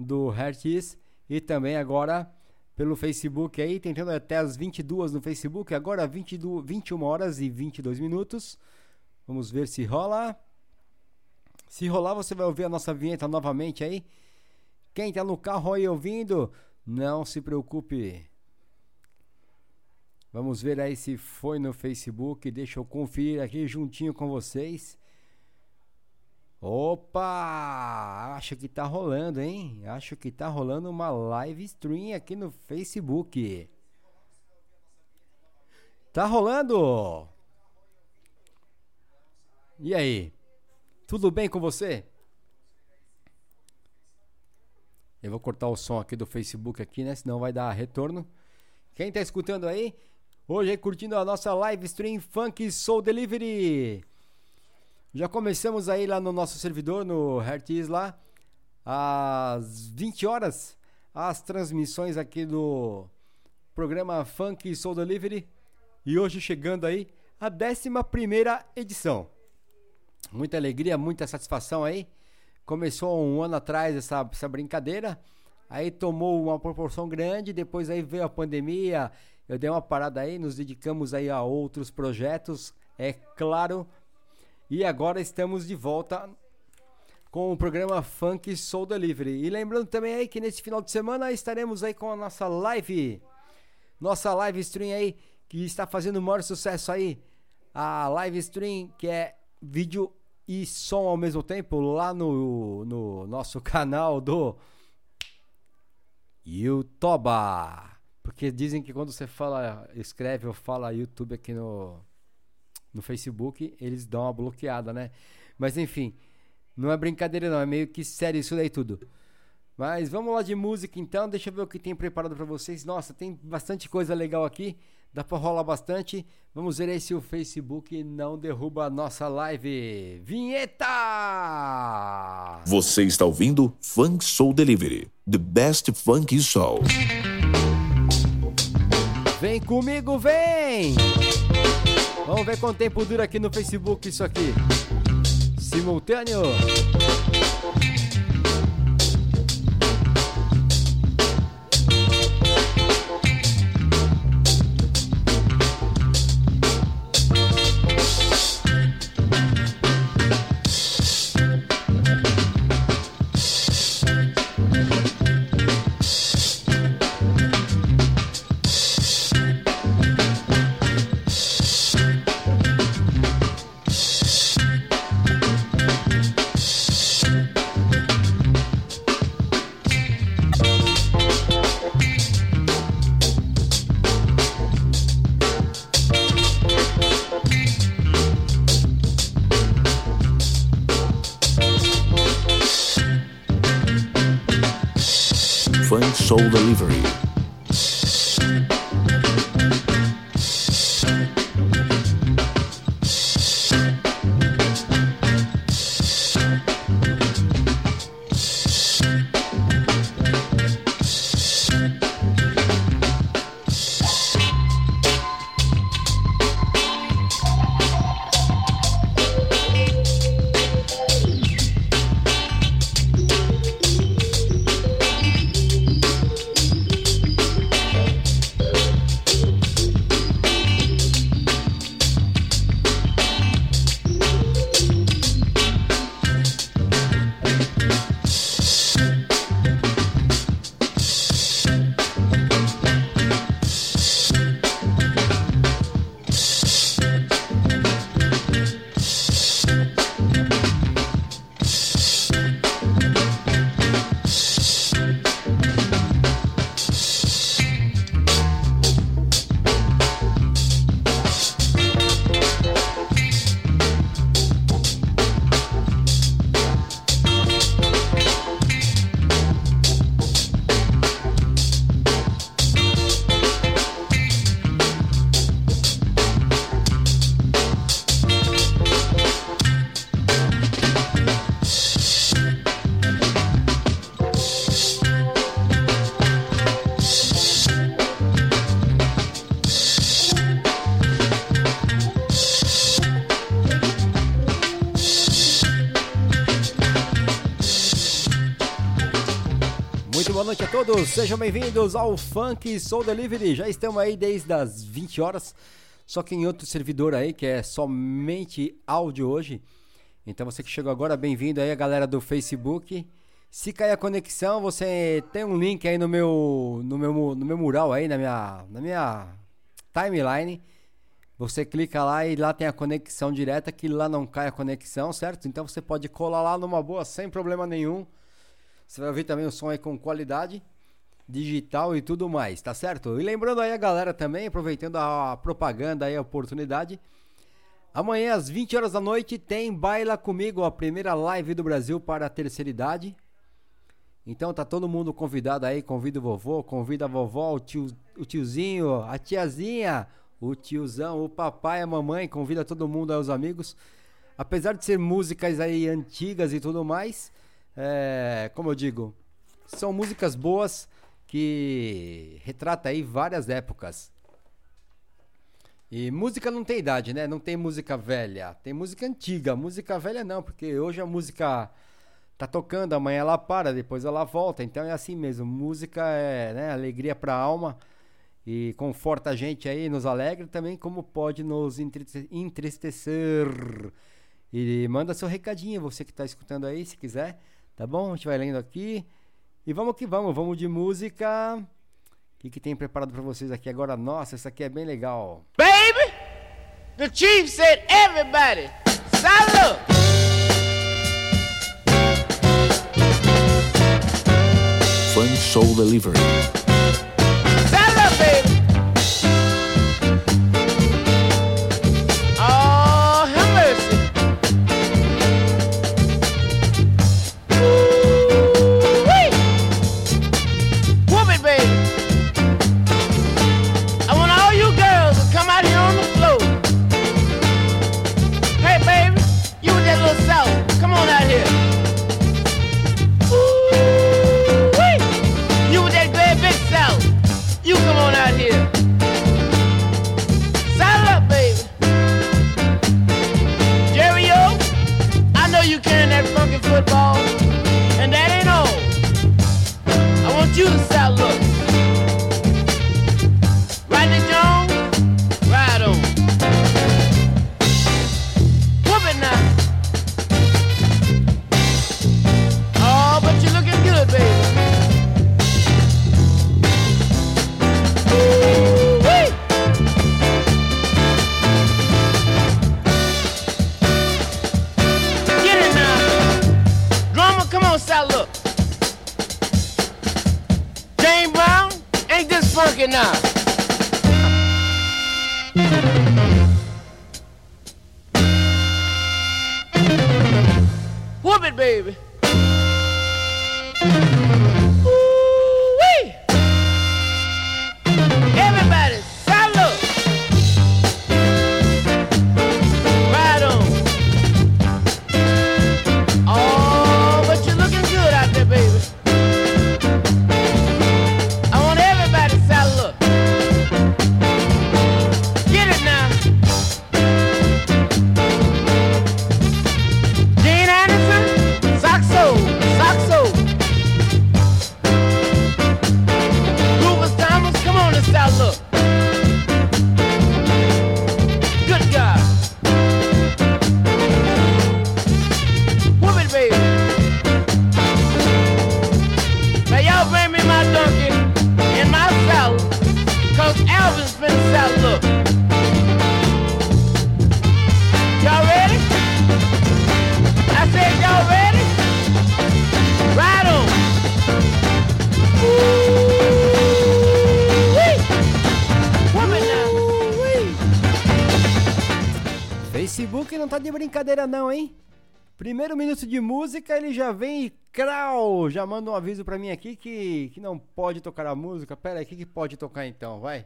do 0.02 0.30
Hertz 0.30 0.98
e 1.30 1.40
também 1.40 1.78
agora 1.78 2.32
pelo 2.76 2.96
Facebook 2.96 3.62
aí, 3.62 3.80
tentando 3.80 4.12
até 4.12 4.38
as 4.38 4.58
22 4.58 5.12
no 5.12 5.22
Facebook, 5.22 5.74
agora 5.74 6.08
22, 6.08 6.66
21 6.66 7.04
horas 7.04 7.40
e 7.40 7.50
22 7.50 8.00
minutos. 8.00 8.58
Vamos 9.28 9.52
ver 9.52 9.68
se 9.68 9.84
rola. 9.84 10.36
Se 11.68 11.88
rolar, 11.88 12.14
você 12.14 12.36
vai 12.36 12.46
ouvir 12.46 12.66
a 12.66 12.70
nossa 12.70 12.94
vinheta 12.94 13.28
novamente 13.28 13.84
aí. 13.84 14.04
Quem 14.94 15.14
tá 15.14 15.24
no 15.24 15.38
carro 15.38 15.74
aí 15.74 15.88
ouvindo, 15.88 16.52
não 16.86 17.24
se 17.24 17.40
preocupe. 17.40 18.30
Vamos 20.34 20.62
ver 20.62 20.80
aí 20.80 20.96
se 20.96 21.18
foi 21.18 21.60
no 21.60 21.74
Facebook. 21.74 22.50
Deixa 22.50 22.80
eu 22.80 22.86
conferir 22.86 23.42
aqui 23.42 23.68
juntinho 23.68 24.14
com 24.14 24.28
vocês. 24.28 24.98
Opa! 26.60 27.81
Acho 28.42 28.56
que 28.56 28.68
tá 28.68 28.86
rolando, 28.86 29.40
hein? 29.40 29.84
Acho 29.86 30.16
que 30.18 30.32
tá 30.32 30.48
rolando 30.48 30.90
uma 30.90 31.12
live 31.12 31.64
stream 31.64 32.16
aqui 32.16 32.36
no 32.36 32.50
Facebook. 32.50 33.70
Tá 36.12 36.26
rolando! 36.26 37.30
E 39.78 39.94
aí? 39.94 40.34
Tudo 41.06 41.30
bem 41.30 41.48
com 41.48 41.60
você? 41.60 42.04
Eu 45.22 45.30
vou 45.30 45.40
cortar 45.40 45.68
o 45.68 45.76
som 45.76 46.00
aqui 46.00 46.16
do 46.16 46.26
Facebook 46.26 46.82
aqui, 46.82 47.04
né? 47.04 47.14
Senão 47.14 47.40
vai 47.40 47.54
dar 47.54 47.72
retorno. 47.72 48.28
Quem 48.96 49.12
tá 49.12 49.22
escutando 49.22 49.68
aí? 49.68 49.96
Hoje 50.48 50.76
curtindo 50.78 51.16
a 51.16 51.24
nossa 51.24 51.54
live 51.54 51.86
stream 51.86 52.20
Funk 52.20 52.72
Soul 52.72 53.04
Delivery. 53.04 54.04
Já 55.14 55.30
começamos 55.30 55.88
aí 55.88 56.08
lá 56.08 56.20
no 56.20 56.32
nosso 56.32 56.58
servidor, 56.58 57.06
no 57.06 57.38
Hertz 57.38 57.88
lá, 57.88 58.18
às 58.86 59.88
20 59.90 60.26
horas, 60.26 60.78
as 61.14 61.42
transmissões 61.42 62.18
aqui 62.18 62.46
do 62.46 63.08
programa 63.76 64.26
Funk 64.26 64.76
Soul 64.76 64.96
Delivery. 64.96 65.48
E 66.06 66.18
hoje 66.18 66.42
chegando 66.42 66.86
aí 66.86 67.08
a 67.40 67.48
11 67.48 67.90
edição. 68.76 69.28
Muita 70.32 70.58
alegria, 70.58 70.98
muita 70.98 71.28
satisfação 71.28 71.84
aí. 71.84 72.08
Começou 72.66 73.22
um 73.24 73.42
ano 73.42 73.56
atrás 73.56 73.96
essa, 73.96 74.28
essa 74.32 74.48
brincadeira, 74.48 75.20
aí 75.70 75.92
tomou 75.92 76.42
uma 76.44 76.60
proporção 76.60 77.10
grande, 77.10 77.52
depois 77.52 77.90
aí 77.90 78.02
veio 78.02 78.24
a 78.24 78.30
pandemia, 78.30 79.12
eu 79.50 79.60
dei 79.60 79.70
uma 79.70 79.82
parada 79.82 80.22
aí, 80.22 80.40
nos 80.40 80.56
dedicamos 80.56 81.14
aí 81.14 81.30
a 81.30 81.42
outros 81.42 81.92
projetos, 81.92 82.74
é 82.98 83.12
claro. 83.12 83.86
E 84.70 84.86
agora 84.86 85.20
estamos 85.20 85.68
de 85.68 85.76
volta 85.76 86.30
com 87.32 87.54
o 87.54 87.58
programa 87.58 88.04
Funk 88.04 88.56
Soul 88.58 88.86
Delivery. 88.86 89.46
E 89.46 89.50
lembrando 89.50 89.88
também 89.88 90.14
aí 90.14 90.28
que 90.28 90.42
nesse 90.42 90.62
final 90.62 90.82
de 90.82 90.92
semana 90.92 91.32
estaremos 91.32 91.82
aí 91.82 91.94
com 91.94 92.12
a 92.12 92.16
nossa 92.16 92.46
live, 92.48 93.22
nossa 94.00 94.34
live 94.34 94.60
stream 94.60 94.94
aí, 94.94 95.16
que 95.48 95.64
está 95.64 95.88
fazendo 95.88 96.18
o 96.18 96.22
maior 96.22 96.44
sucesso 96.44 96.92
aí. 96.92 97.24
A 97.74 98.10
live 98.10 98.38
stream 98.40 98.90
que 98.98 99.08
é 99.08 99.38
vídeo 99.62 100.12
e 100.46 100.66
som 100.66 101.08
ao 101.08 101.16
mesmo 101.16 101.42
tempo 101.42 101.80
lá 101.80 102.14
no, 102.14 102.84
no 102.84 103.26
nosso 103.28 103.62
canal 103.64 104.20
do 104.20 104.58
YouTube. 106.46 107.30
Porque 108.22 108.52
dizem 108.52 108.84
que 108.84 108.92
quando 108.92 109.14
você 109.14 109.26
fala, 109.26 109.90
escreve 109.96 110.48
ou 110.48 110.54
fala 110.54 110.94
YouTube 110.94 111.36
aqui 111.36 111.54
no, 111.54 111.98
no 112.94 113.02
Facebook, 113.02 113.74
eles 113.80 114.06
dão 114.06 114.24
uma 114.24 114.34
bloqueada, 114.34 114.92
né? 114.92 115.12
Mas 115.58 115.78
enfim, 115.78 116.14
não 116.76 116.92
é 116.92 116.98
brincadeira 116.98 117.50
não, 117.50 117.60
é 117.60 117.66
meio 117.66 117.88
que 117.88 118.04
sério 118.04 118.40
isso 118.40 118.56
daí 118.56 118.70
tudo. 118.70 119.00
Mas 119.78 120.10
vamos 120.10 120.34
lá 120.34 120.42
de 120.42 120.54
música 120.54 121.00
então, 121.00 121.28
deixa 121.28 121.50
eu 121.50 121.54
ver 121.54 121.62
o 121.62 121.68
que 121.68 121.80
tem 121.80 121.96
preparado 121.96 122.36
para 122.36 122.46
vocês. 122.46 122.86
Nossa, 122.86 123.14
tem 123.14 123.40
bastante 123.42 123.90
coisa 123.90 124.14
legal 124.14 124.46
aqui, 124.46 124.78
dá 125.14 125.24
para 125.24 125.38
rolar 125.38 125.64
bastante. 125.64 126.26
Vamos 126.54 126.78
ver 126.78 126.90
aí 126.90 127.00
se 127.00 127.14
o 127.14 127.22
Facebook 127.22 128.04
não 128.04 128.38
derruba 128.38 128.86
a 128.86 128.90
nossa 128.90 129.28
live. 129.28 130.22
Vinheta! 130.24 130.86
Você 132.66 133.04
está 133.04 133.26
ouvindo 133.26 133.74
Funk 133.82 134.24
Soul 134.24 134.54
Delivery, 134.54 135.10
the 135.30 135.38
best 135.38 135.92
funk 135.94 136.38
soul. 136.40 136.82
Vem 139.40 139.60
comigo, 139.62 140.20
vem! 140.20 140.94
Vamos 142.28 142.46
ver 142.46 142.60
quanto 142.60 142.78
tempo 142.78 143.04
dura 143.04 143.24
aqui 143.24 143.40
no 143.40 143.52
Facebook 143.52 144.08
isso 144.08 144.24
aqui. 144.24 144.54
Simultâneo. 145.72 146.42
Sejam 301.12 301.38
bem-vindos 301.38 301.94
ao 301.94 302.16
Funk 302.16 302.80
Soul 302.80 303.04
Delivery. 303.04 303.54
Já 303.54 303.68
estamos 303.68 303.98
aí 303.98 304.16
desde 304.16 304.54
as 304.54 304.82
20 304.82 305.20
horas, 305.20 305.54
só 306.08 306.24
que 306.24 306.34
em 306.34 306.48
outro 306.48 306.66
servidor 306.66 307.14
aí, 307.14 307.34
que 307.34 307.46
é 307.46 307.62
somente 307.62 308.80
áudio 308.88 309.28
hoje. 309.28 309.62
Então 310.26 310.46
você 310.46 310.64
que 310.64 310.70
chegou 310.70 310.90
agora, 310.90 311.18
bem-vindo 311.18 311.60
aí 311.60 311.70
a 311.70 311.76
galera 311.76 312.08
do 312.08 312.22
Facebook. 312.22 313.06
Se 313.50 313.74
cair 313.74 313.92
a 313.92 313.98
conexão, 313.98 314.62
você 314.62 315.22
tem 315.34 315.44
um 315.44 315.58
link 315.58 315.86
aí 315.86 315.98
no 315.98 316.08
meu 316.08 316.80
no 316.86 316.98
meu, 316.98 317.14
no 317.36 317.46
meu 317.46 317.58
mural 317.58 317.92
aí, 317.92 318.08
na 318.08 318.18
minha, 318.18 318.66
na 318.70 318.80
minha 318.80 319.28
timeline. 319.94 320.64
Você 321.38 321.66
clica 321.66 322.06
lá 322.06 322.26
e 322.26 322.38
lá 322.38 322.54
tem 322.54 322.68
a 322.68 322.74
conexão 322.74 323.34
direta, 323.34 323.70
que 323.70 323.90
lá 323.90 324.08
não 324.08 324.26
cai 324.26 324.48
a 324.48 324.52
conexão, 324.52 325.12
certo? 325.12 325.46
Então 325.46 325.68
você 325.68 325.82
pode 325.82 326.08
colar 326.08 326.42
lá 326.42 326.58
numa 326.58 326.82
boa, 326.82 327.04
sem 327.04 327.30
problema 327.30 327.68
nenhum. 327.68 328.08
Você 328.88 329.02
vai 329.02 329.10
ouvir 329.10 329.26
também 329.26 329.46
o 329.46 329.52
som 329.52 329.70
aí 329.70 329.78
com 329.78 330.00
qualidade 330.00 330.64
digital 331.32 331.96
e 331.96 332.02
tudo 332.02 332.28
mais, 332.28 332.62
tá 332.62 332.74
certo? 332.74 333.20
E 333.20 333.24
lembrando 333.24 333.62
aí 333.62 333.72
a 333.72 333.78
galera 333.78 334.14
também, 334.14 334.48
aproveitando 334.48 334.98
a 334.98 335.38
propaganda 335.38 336.06
aí, 336.06 336.16
a 336.16 336.22
oportunidade. 336.22 337.00
Amanhã 337.94 338.36
às 338.36 338.50
20 338.50 338.76
horas 338.76 338.92
da 338.92 339.00
noite 339.00 339.38
tem 339.38 339.74
Baila 339.74 340.18
Comigo, 340.18 340.64
a 340.64 340.72
primeira 340.72 341.14
live 341.14 341.54
do 341.54 341.64
Brasil 341.64 342.00
para 342.00 342.26
a 342.26 342.30
terceira 342.30 342.70
idade. 342.70 343.16
Então 344.28 344.54
tá 344.54 344.66
todo 344.66 344.88
mundo 344.88 345.14
convidado 345.14 345.66
aí, 345.66 345.82
convida 345.82 346.20
o 346.20 346.22
vovô, 346.22 346.62
convida 346.64 347.06
a 347.06 347.08
vovó, 347.08 347.54
o, 347.56 347.60
tio, 347.60 347.88
o 348.18 348.26
tiozinho, 348.26 349.02
a 349.04 349.18
tiazinha, 349.18 350.08
o 350.40 350.54
tiozão, 350.54 351.24
o 351.24 351.30
papai, 351.30 351.82
a 351.82 351.88
mamãe, 351.88 352.28
convida 352.28 352.64
todo 352.64 352.88
mundo 352.88 353.14
aí, 353.14 353.20
os 353.20 353.30
amigos. 353.30 353.76
Apesar 354.38 354.74
de 354.74 354.84
ser 354.86 355.00
músicas 355.00 355.60
aí 355.60 355.88
antigas 355.88 356.54
e 356.54 356.60
tudo 356.60 356.84
mais, 356.84 357.32
é, 357.76 358.52
como 358.54 358.70
eu 358.70 358.76
digo, 358.76 359.14
são 359.66 359.92
músicas 359.92 360.36
boas 360.36 360.88
que 361.32 362.42
retrata 362.44 362.90
aí 362.90 363.02
várias 363.02 363.48
épocas. 363.48 364.12
E 365.90 366.12
música 366.12 366.52
não 366.52 366.62
tem 366.62 366.80
idade, 366.80 367.14
né? 367.14 367.26
Não 367.26 367.40
tem 367.40 367.56
música 367.56 367.96
velha, 367.96 368.54
tem 368.62 368.74
música 368.74 369.06
antiga. 369.06 369.56
Música 369.56 369.98
velha 369.98 370.26
não, 370.26 370.44
porque 370.44 370.78
hoje 370.78 371.00
a 371.00 371.06
música 371.06 371.72
tá 372.38 372.46
tocando, 372.46 372.92
amanhã 372.92 373.20
ela 373.20 373.38
para, 373.38 373.74
depois 373.74 374.04
ela 374.04 374.26
volta. 374.26 374.62
Então 374.62 374.84
é 374.84 374.92
assim 374.92 375.16
mesmo. 375.16 375.46
Música 375.46 376.06
é 376.06 376.54
né, 376.54 376.72
alegria 376.74 377.16
para 377.16 377.34
a 377.34 377.38
alma 377.40 377.78
e 378.46 378.74
conforta 378.76 379.30
a 379.30 379.36
gente 379.36 379.70
aí, 379.70 379.88
nos 379.88 380.06
alegra 380.06 380.46
também, 380.48 380.76
como 380.76 381.02
pode 381.02 381.44
nos 381.46 381.80
entristecer. 381.80 383.48
E 384.52 384.86
manda 384.90 385.14
seu 385.14 385.30
recadinho, 385.30 385.80
você 385.80 386.04
que 386.04 386.12
está 386.12 386.26
escutando 386.26 386.66
aí, 386.66 386.86
se 386.86 386.98
quiser. 386.98 387.40
Tá 387.74 387.88
bom? 387.88 388.12
A 388.12 388.16
gente 388.18 388.28
vai 388.28 388.38
lendo 388.38 388.58
aqui. 388.58 389.06
E 389.66 389.74
vamos 389.74 389.96
que 389.96 390.08
vamos, 390.08 390.36
vamos 390.36 390.58
de 390.58 390.68
música. 390.68 391.56
O 391.56 392.40
que, 392.40 392.50
que 392.50 392.60
tem 392.60 392.76
preparado 392.76 393.12
para 393.12 393.22
vocês 393.22 393.52
aqui 393.52 393.70
agora? 393.70 393.96
Nossa, 393.96 394.34
essa 394.34 394.50
aqui 394.50 394.64
é 394.64 394.70
bem 394.70 394.86
legal. 394.86 395.46
Baby, 395.56 396.12
the 396.98 397.08
chief 397.14 397.48
said 397.48 397.84
everybody, 397.88 398.72
salute. 399.14 399.80
Fun 405.14 405.28
Soul 405.36 405.76
Delivery. 405.76 406.18
Salute, 407.70 408.18
baby. 408.18 408.51
Funky 482.82 482.92
now? 482.92 483.14
Whoop 491.24 491.44
it, 491.44 491.56
baby. 491.56 491.96
Brincadeira 563.92 564.26
não, 564.26 564.50
hein? 564.50 564.74
Primeiro 565.38 565.76
minuto 565.76 566.08
de 566.08 566.22
música, 566.22 566.78
ele 566.78 566.94
já 566.94 567.12
vem 567.12 567.48
e 567.48 567.50
crau! 567.74 568.50
Já 568.50 568.66
manda 568.66 568.90
um 568.90 568.96
aviso 568.96 569.26
pra 569.26 569.38
mim 569.38 569.52
aqui 569.52 569.76
que, 569.76 570.32
que 570.34 570.40
não 570.40 570.58
pode 570.58 571.02
tocar 571.02 571.28
a 571.28 571.36
música. 571.36 571.76
Pera 571.76 572.00
aí, 572.00 572.06
o 572.06 572.08
que, 572.08 572.16
que 572.16 572.26
pode 572.26 572.56
tocar 572.56 572.88
então? 572.88 573.20
Vai. 573.20 573.46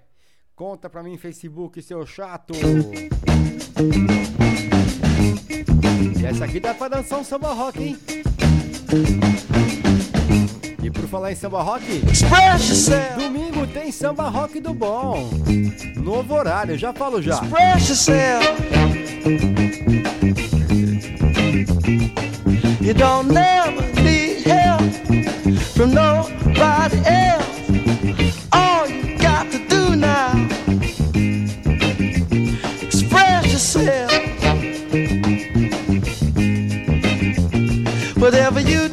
Conta 0.56 0.88
pra 0.88 1.02
mim, 1.02 1.18
Facebook, 1.18 1.82
seu 1.82 2.06
chato. 2.06 2.54
E 6.22 6.24
essa 6.24 6.46
aqui 6.46 6.60
dá 6.60 6.76
pra 6.76 6.90
dançar 6.90 7.20
um 7.20 7.24
samba 7.24 7.52
rock, 7.52 7.82
hein? 7.82 7.98
E 10.84 10.92
por 10.92 11.08
falar 11.08 11.32
em 11.32 11.36
samba 11.36 11.64
rock, 11.64 12.04
domingo 13.18 13.66
tem 13.66 13.92
samba 13.92 14.30
rock 14.30 14.60
do 14.60 14.76
bom. 14.76 15.28
Novo 15.96 16.36
horário, 16.36 16.78
já 16.78 16.94
falo 16.94 17.20
já. 17.20 17.34
Express 17.34 17.90
yourself. 17.90 20.15
You 22.86 22.94
don't 22.94 23.30
never 23.30 23.82
need 24.04 24.44
help 24.44 24.84
from 25.74 25.96
nobody 25.96 26.98
else. 27.04 27.70
All 28.54 28.88
you 28.88 29.18
got 29.18 29.52
to 29.52 29.58
do 29.68 29.96
now 29.96 30.48
is 31.16 33.02
express 33.02 33.52
yourself. 33.52 34.12
Whatever 38.18 38.60
you 38.60 38.85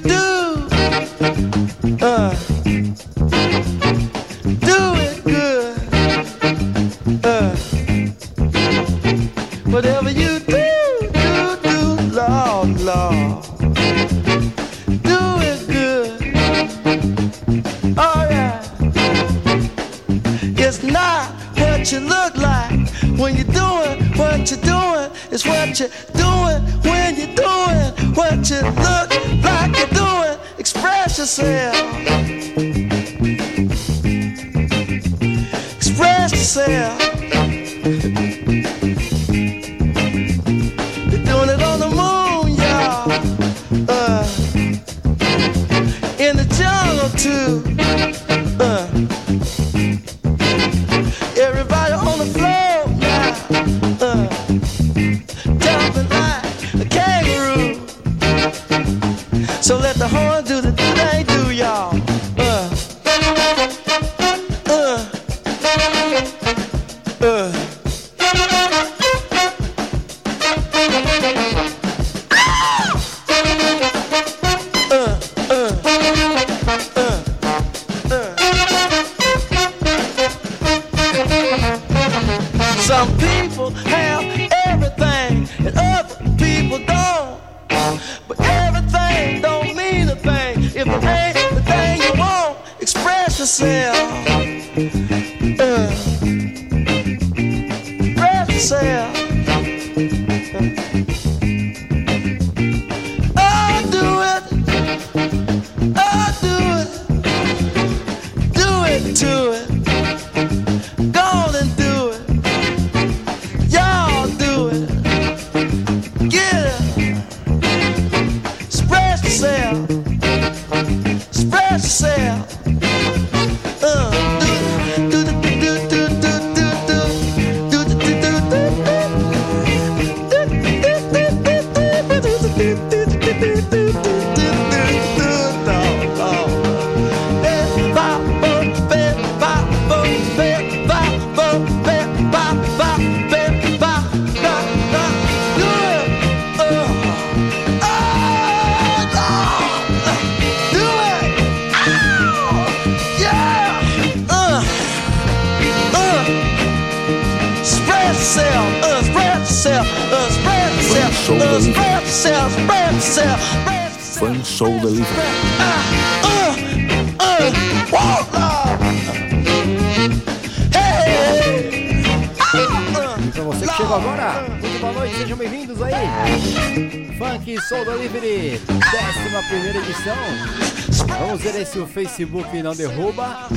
se 181.73 181.79
o 181.79 181.87
Facebook 181.87 182.63
não 182.63 182.75
derruba. 182.75 183.49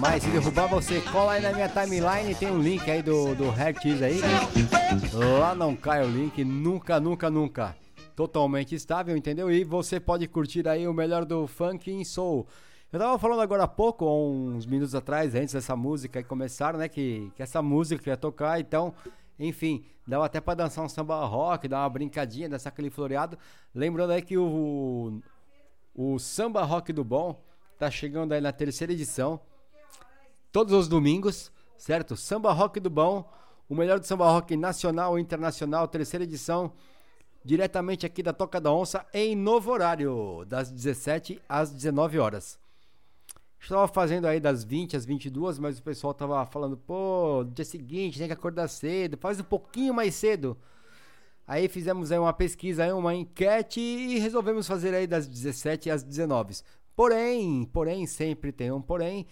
Mas 0.00 0.24
se 0.24 0.30
derrubar, 0.30 0.66
você 0.66 1.00
cola 1.00 1.34
aí 1.34 1.42
na 1.42 1.52
minha 1.52 1.68
timeline. 1.68 2.34
Tem 2.34 2.50
um 2.50 2.60
link 2.60 2.90
aí 2.90 3.00
do, 3.00 3.36
do 3.36 3.50
Hertz 3.50 4.02
aí. 4.02 4.20
Lá 5.38 5.54
não 5.54 5.76
cai 5.76 6.04
o 6.04 6.10
link, 6.10 6.44
nunca, 6.44 6.98
nunca, 6.98 7.30
nunca. 7.30 7.76
Totalmente 8.16 8.74
estável, 8.74 9.16
entendeu? 9.16 9.48
E 9.48 9.62
você 9.62 10.00
pode 10.00 10.26
curtir 10.26 10.66
aí 10.66 10.88
o 10.88 10.92
melhor 10.92 11.24
do 11.24 11.46
funk 11.46 11.88
em 11.88 12.04
soul. 12.04 12.48
Eu 12.92 12.98
tava 12.98 13.16
falando 13.16 13.42
agora 13.42 13.62
há 13.62 13.68
pouco, 13.68 14.06
uns 14.06 14.66
minutos 14.66 14.96
atrás, 14.96 15.32
antes 15.36 15.54
dessa 15.54 15.76
música 15.76 16.18
aí 16.18 16.24
começar, 16.24 16.76
né? 16.76 16.88
Que, 16.88 17.30
que 17.36 17.44
essa 17.44 17.62
música 17.62 18.10
ia 18.10 18.16
tocar, 18.16 18.58
então, 18.58 18.92
enfim, 19.38 19.84
dava 20.04 20.26
até 20.26 20.40
pra 20.40 20.54
dançar 20.54 20.84
um 20.84 20.88
samba 20.88 21.24
rock, 21.24 21.68
dar 21.68 21.82
uma 21.82 21.88
brincadinha, 21.88 22.48
dançar 22.48 22.72
aquele 22.72 22.90
floreado. 22.90 23.38
Lembrando 23.72 24.10
aí 24.10 24.20
que 24.20 24.36
o, 24.36 25.20
o 25.94 26.18
Samba 26.18 26.64
Rock 26.64 26.92
do 26.92 27.04
Bom 27.04 27.40
tá 27.82 27.90
chegando 27.90 28.30
aí 28.30 28.40
na 28.40 28.52
terceira 28.52 28.92
edição, 28.92 29.40
todos 30.52 30.72
os 30.72 30.86
domingos, 30.86 31.50
certo? 31.76 32.16
Samba 32.16 32.52
Rock 32.52 32.78
do 32.78 32.88
Bom, 32.88 33.28
o 33.68 33.74
melhor 33.74 33.98
do 33.98 34.06
samba 34.06 34.30
rock 34.30 34.56
nacional 34.56 35.18
e 35.18 35.20
internacional, 35.20 35.88
terceira 35.88 36.22
edição, 36.22 36.72
diretamente 37.44 38.06
aqui 38.06 38.22
da 38.22 38.32
Toca 38.32 38.60
da 38.60 38.70
Onça, 38.70 39.04
em 39.12 39.34
novo 39.34 39.72
horário, 39.72 40.44
das 40.46 40.70
17 40.70 41.42
às 41.48 41.72
19 41.72 42.20
horas. 42.20 42.56
Estava 43.58 43.88
fazendo 43.88 44.28
aí 44.28 44.38
das 44.38 44.62
20 44.62 44.96
às 44.96 45.04
22, 45.04 45.58
mas 45.58 45.80
o 45.80 45.82
pessoal 45.82 46.14
tava 46.14 46.46
falando, 46.46 46.76
pô, 46.76 47.44
dia 47.52 47.64
seguinte 47.64 48.16
tem 48.16 48.28
que 48.28 48.32
acordar 48.32 48.68
cedo, 48.68 49.16
faz 49.16 49.40
um 49.40 49.44
pouquinho 49.44 49.92
mais 49.92 50.14
cedo. 50.14 50.56
Aí 51.48 51.66
fizemos 51.66 52.12
aí 52.12 52.18
uma 52.20 52.32
pesquisa, 52.32 52.84
aí 52.84 52.92
uma 52.92 53.12
enquete 53.12 53.80
e 53.80 54.20
resolvemos 54.20 54.68
fazer 54.68 54.94
aí 54.94 55.08
das 55.08 55.26
17 55.26 55.90
às 55.90 56.04
19. 56.04 56.62
Porém, 56.94 57.64
porém, 57.64 58.06
sempre 58.06 58.52
tem 58.52 58.70
um 58.70 58.80
porém. 58.80 59.26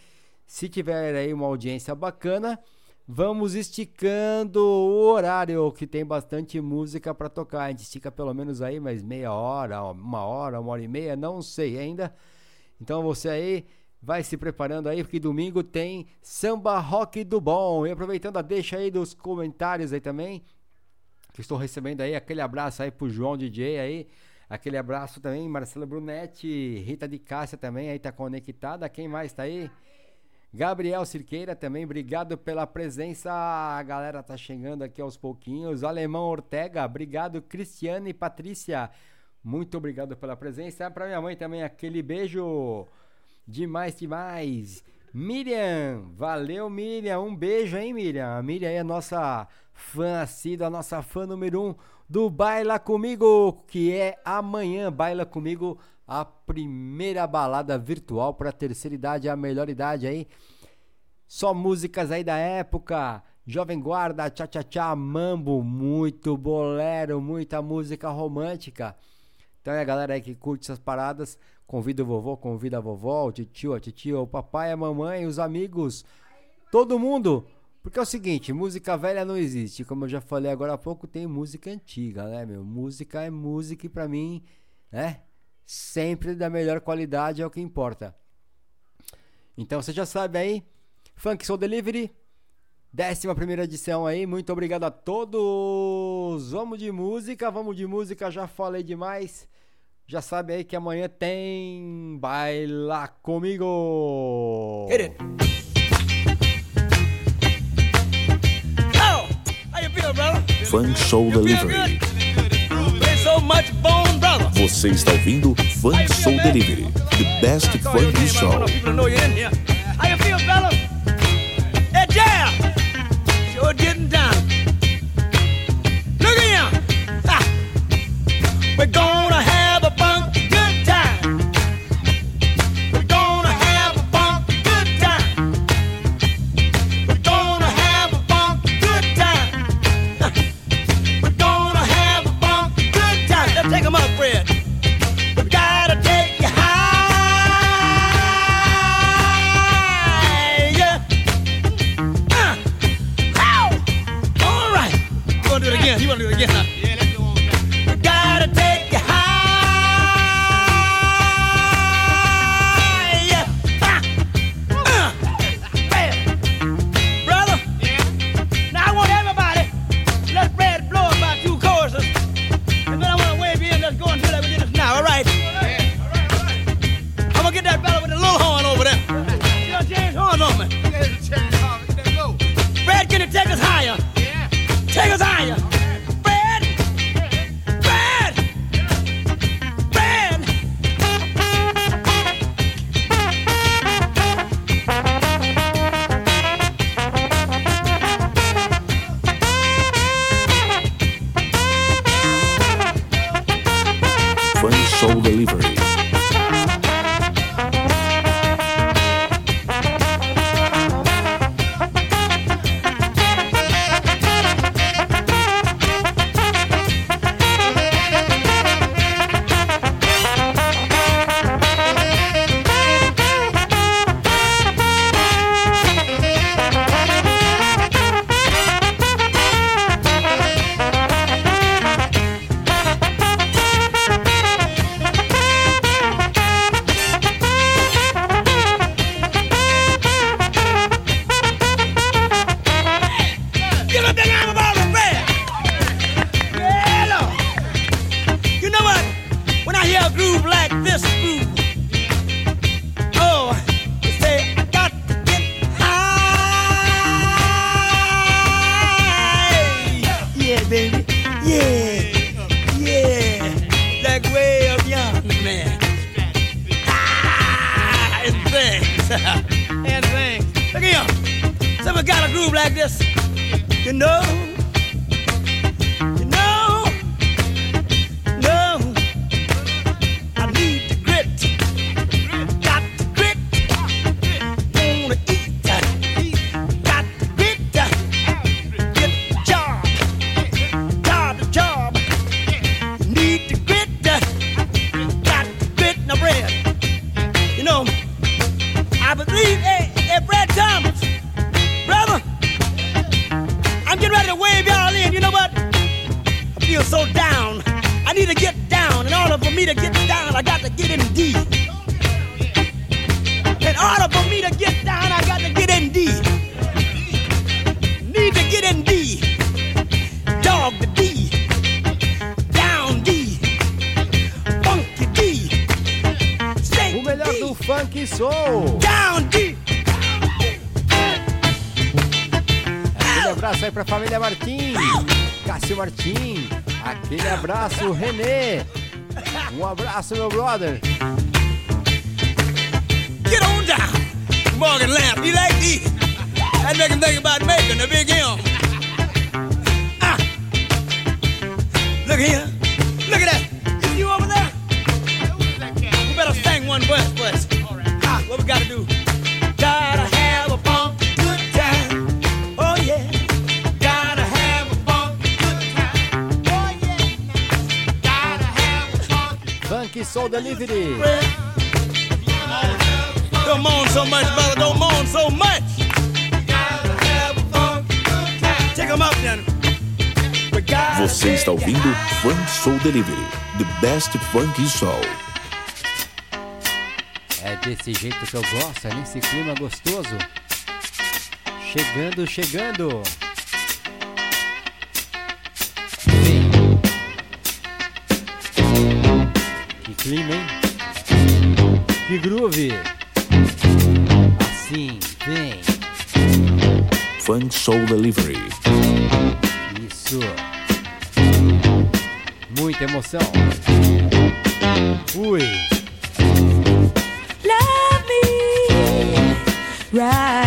Se 0.47 0.69
tiver 0.69 1.15
aí 1.15 1.32
uma 1.32 1.47
audiência 1.47 1.95
bacana, 1.95 2.59
vamos 3.07 3.55
esticando 3.55 4.61
o 4.61 5.11
horário, 5.11 5.70
que 5.73 5.87
tem 5.87 6.05
bastante 6.05 6.61
música 6.61 7.15
para 7.15 7.28
tocar. 7.28 7.65
A 7.65 7.69
gente 7.70 7.82
estica 7.82 8.11
pelo 8.11 8.32
menos 8.32 8.62
aí 8.62 8.81
mais 8.81 9.03
meia 9.03 9.32
hora, 9.32 9.82
uma 9.82 10.24
hora, 10.24 10.61
uma 10.61 10.73
hora 10.73 10.82
e 10.82 10.89
meia, 10.89 11.16
não 11.16 11.43
sei 11.43 11.78
ainda. 11.78 12.15
Então 12.81 13.03
você 13.03 13.28
aí 13.28 13.66
vai 14.03 14.23
se 14.23 14.37
preparando 14.37 14.89
aí, 14.89 15.03
porque 15.03 15.20
domingo 15.20 15.62
tem 15.62 16.07
samba 16.23 16.78
rock 16.78 17.23
do 17.23 17.41
bom. 17.41 17.87
E 17.87 17.91
aproveitando 17.91 18.39
a 18.39 18.43
deixa 18.43 18.77
aí 18.77 18.91
dos 18.91 19.12
comentários 19.12 19.93
aí 19.93 20.01
também, 20.01 20.43
que 21.32 21.41
estou 21.41 21.59
recebendo 21.59 22.01
aí, 22.01 22.15
aquele 22.15 22.41
abraço 22.41 22.82
aí 22.82 22.91
pro 22.91 23.11
João 23.11 23.37
DJ 23.37 23.78
aí. 23.78 24.09
Aquele 24.51 24.77
abraço 24.77 25.20
também, 25.20 25.48
Marcela 25.48 25.86
Brunetti, 25.86 26.82
Rita 26.85 27.06
de 27.06 27.20
Cássia 27.20 27.56
também 27.56 27.89
aí 27.89 28.01
tá 28.01 28.10
conectada. 28.10 28.89
Quem 28.89 29.06
mais 29.06 29.32
tá 29.32 29.44
aí? 29.44 29.70
Gabriel 30.52 31.06
Cirqueira 31.06 31.55
também, 31.55 31.85
obrigado 31.85 32.36
pela 32.36 32.66
presença. 32.66 33.32
A 33.32 33.81
galera 33.85 34.24
tá 34.24 34.36
chegando 34.36 34.82
aqui 34.82 35.01
aos 35.01 35.16
pouquinhos. 35.16 35.85
Alemão 35.85 36.24
Ortega, 36.24 36.85
obrigado. 36.85 37.40
Cristiane 37.40 38.10
e 38.10 38.14
Patrícia, 38.14 38.90
muito 39.44 39.78
obrigado 39.78 40.16
pela 40.16 40.35
presença. 40.35 40.90
Para 40.90 41.06
minha 41.06 41.20
mãe 41.20 41.36
também, 41.36 41.62
aquele 41.62 42.02
beijo. 42.02 42.89
Demais, 43.47 43.97
demais. 43.97 44.85
Miriam, 45.14 46.10
valeu 46.16 46.68
Miriam, 46.68 47.20
um 47.20 47.36
beijo, 47.36 47.77
hein 47.77 47.93
Miriam. 47.93 48.36
A 48.36 48.43
Miriam 48.43 48.70
é 48.70 48.81
a 48.81 48.85
nossa 48.85 49.47
fã 49.72 50.22
assídua, 50.22 50.66
a 50.66 50.70
nossa 50.70 51.02
fã 51.02 51.24
número 51.24 51.62
um 51.62 51.74
do 52.11 52.28
Baila 52.28 52.77
Comigo, 52.77 53.65
que 53.69 53.93
é 53.93 54.19
amanhã. 54.24 54.91
Baila 54.91 55.24
Comigo, 55.24 55.78
a 56.05 56.24
primeira 56.24 57.24
balada 57.24 57.78
virtual 57.78 58.35
para 58.35 58.49
a 58.51 58.53
terceira 58.53 58.97
idade, 58.97 59.28
a 59.28 59.37
melhor 59.37 59.69
idade 59.69 60.09
aí. 60.09 60.27
Só 61.24 61.55
músicas 61.55 62.11
aí 62.11 62.24
da 62.24 62.37
época. 62.37 63.23
Jovem 63.47 63.78
Guarda, 63.78 64.28
Tchá 64.28 64.45
Tchá 64.45 64.65
Tchá, 64.65 64.97
Mambo, 64.97 65.62
muito 65.62 66.37
bolero, 66.37 67.20
muita 67.20 67.62
música 67.62 68.09
romântica. 68.09 68.97
Então 69.61 69.73
é 69.73 69.81
a 69.81 69.85
galera 69.85 70.15
aí 70.15 70.20
que 70.20 70.35
curte 70.35 70.65
essas 70.65 70.81
paradas, 70.81 71.39
convida 71.65 72.03
o 72.03 72.07
vovô, 72.07 72.37
convida 72.37 72.78
a 72.78 72.81
vovó, 72.81 73.28
o 73.28 73.32
tio, 73.32 73.73
a 73.73 73.78
titia, 73.78 74.19
o 74.19 74.27
papai, 74.27 74.73
a 74.73 74.77
mamãe, 74.77 75.27
os 75.27 75.39
amigos, 75.39 76.05
todo 76.73 76.99
mundo. 76.99 77.47
Porque 77.82 77.98
é 77.98 78.02
o 78.02 78.07
seguinte, 78.07 78.52
música 78.52 78.97
velha 78.97 79.24
não 79.24 79.36
existe. 79.36 79.85
Como 79.85 80.05
eu 80.05 80.09
já 80.09 80.20
falei 80.20 80.51
agora 80.51 80.74
há 80.74 80.78
pouco, 80.78 81.07
tem 81.07 81.27
música 81.27 81.70
antiga, 81.70 82.28
né, 82.28 82.44
meu? 82.44 82.62
Música 82.62 83.23
é 83.23 83.31
música 83.31 83.86
e 83.86 83.89
pra 83.89 84.07
mim, 84.07 84.43
né? 84.93 85.23
Sempre 85.65 86.35
da 86.35 86.51
melhor 86.51 86.81
qualidade 86.81 87.40
é 87.40 87.47
o 87.47 87.51
que 87.51 87.61
importa. 87.61 88.15
Então 89.57 89.81
você 89.81 89.93
já 89.93 90.05
sabe 90.05 90.39
aí, 90.39 90.62
Funk 91.15 91.47
Soul 91.47 91.59
Delivery, 91.59 92.15
décima 92.93 93.35
primeira 93.35 93.65
edição 93.65 94.07
aí. 94.07 94.27
Muito 94.27 94.52
obrigado 94.52 94.85
a 94.85 94.90
todos. 94.90 96.51
Vamos 96.51 96.78
de 96.78 96.90
música, 96.93 97.51
vamos 97.51 97.77
de 97.77 97.86
música. 97.86 98.31
Já 98.31 98.47
falei 98.47 98.82
demais. 98.82 99.48
Já 100.07 100.20
sabe 100.20 100.55
aí 100.55 100.65
que 100.65 100.74
amanhã 100.74 101.09
tem 101.09 102.19
Baila 102.20 103.09
Comigo. 103.23 104.89
Hit 104.90 105.02
it. 105.02 105.60
Funk 110.70 110.97
Soul 110.97 111.32
Delivery. 111.32 111.98
Você 114.55 114.88
está 114.90 115.10
ouvindo 115.10 115.52
Funk 115.80 116.14
Soul 116.14 116.36
Delivery, 116.44 116.86
the 117.18 117.40
best 117.40 117.74
I 117.74 118.28
show. 118.28 118.64
Aquele 337.20 337.34
abraço, 337.34 337.92
Renê. 337.92 338.64
Um 339.52 339.66
abraço, 339.66 340.14
meu 340.14 340.30
brother. 340.30 340.80
Get 343.24 343.42
on 343.42 343.62
down. 343.66 344.56
Morgan 344.56 344.88
you 344.88 345.34
like? 345.34 345.82
That 346.62 346.78
make 346.78 346.90
him 346.90 346.98
think 346.98 347.18
about 347.18 347.44
making 347.44 347.76
big 347.90 348.09
M. 348.09 348.38
Ah. 350.01 350.16
Look 352.06 352.20
here. 352.20 352.47
Look 353.10 353.20
at 353.20 353.28
that. 353.28 353.84
Is 353.84 353.98
you 353.98 354.10
over 354.10 354.26
there? 354.26 354.51
We 356.09 356.14
better 356.16 356.32
sing 356.32 356.66
one 356.66 356.80
verse 356.84 357.12
first. 357.12 357.52
Ah, 358.02 358.24
what 358.28 358.38
we 358.38 358.47
gotta 358.47 358.64
do? 358.64 358.99
Funk 370.01 370.12
Soul 370.12 370.28
Delivery. 370.31 370.97
Don't 373.44 373.62
moan 373.62 373.89
so 373.89 374.06
much, 374.06 374.24
brother. 374.35 374.55
Don't 374.56 374.78
moan 374.78 375.06
so 375.06 375.28
much. 375.28 375.62
Up, 378.93 379.14
then. 379.22 379.44
Você 380.98 381.35
está 381.35 381.52
ouvindo 381.52 381.94
Funk 382.22 382.51
Soul 382.51 382.78
Delivery, 382.78 383.27
the 383.59 383.64
best 383.81 384.10
funk 384.32 384.60
soul. 384.68 385.01
É 387.43 387.56
desse 387.56 387.94
jeito 387.94 388.27
que 388.27 388.35
eu 388.35 388.43
gosto, 388.43 388.89
é 388.89 388.94
nesse 388.94 389.20
clima 389.20 389.55
gostoso. 389.55 390.16
Chegando, 391.72 392.27
chegando. 392.27 393.02
Clima, 400.02 400.35
hein? 400.35 400.47
Que 402.09 402.18
groove. 402.18 402.72
Assim, 404.40 404.98
vem. 405.27 405.60
Funk 407.20 407.55
Soul 407.55 407.85
Delivery. 407.86 408.39
Isso. 409.89 410.20
Muita 412.59 412.85
emoção. 412.85 413.20
Ui. 415.16 415.43
Love 417.44 418.05
me 418.09 420.01
right. 420.01 420.40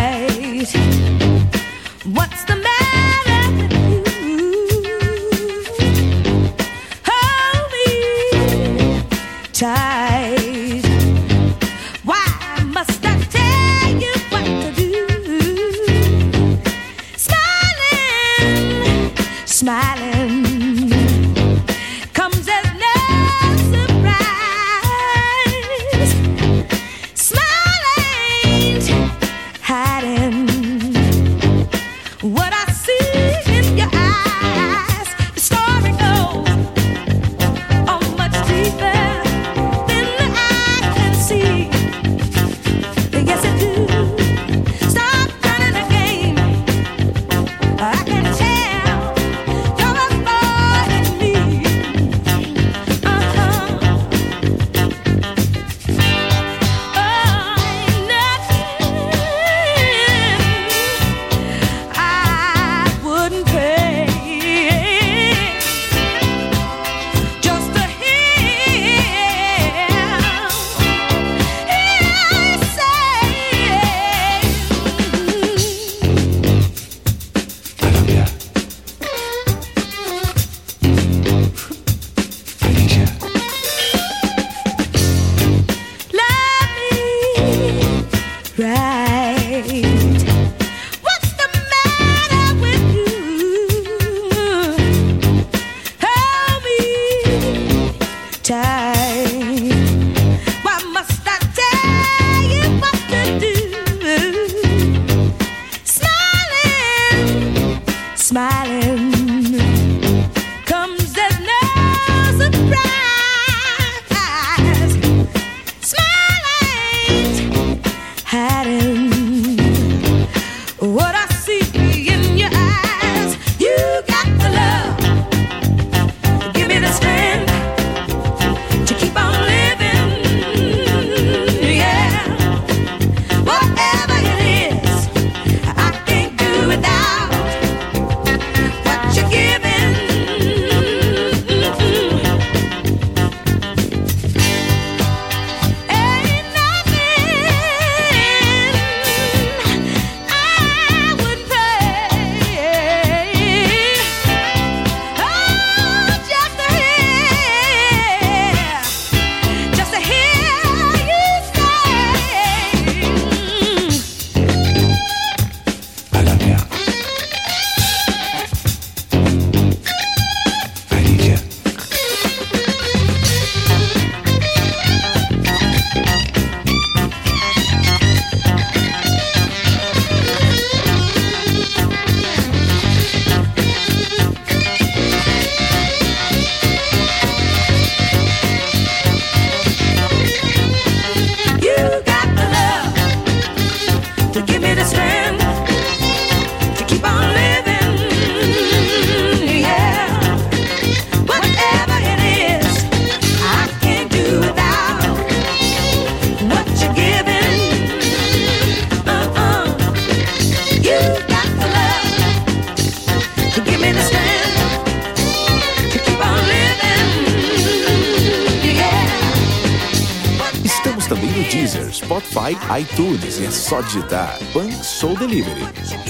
iTunes 223.04 223.38
e 223.38 223.44
é 223.44 223.50
só 223.50 223.82
digitar 223.82 224.38
Funk 224.44 224.72
Soul 224.72 225.18
Delivery. 225.18 225.60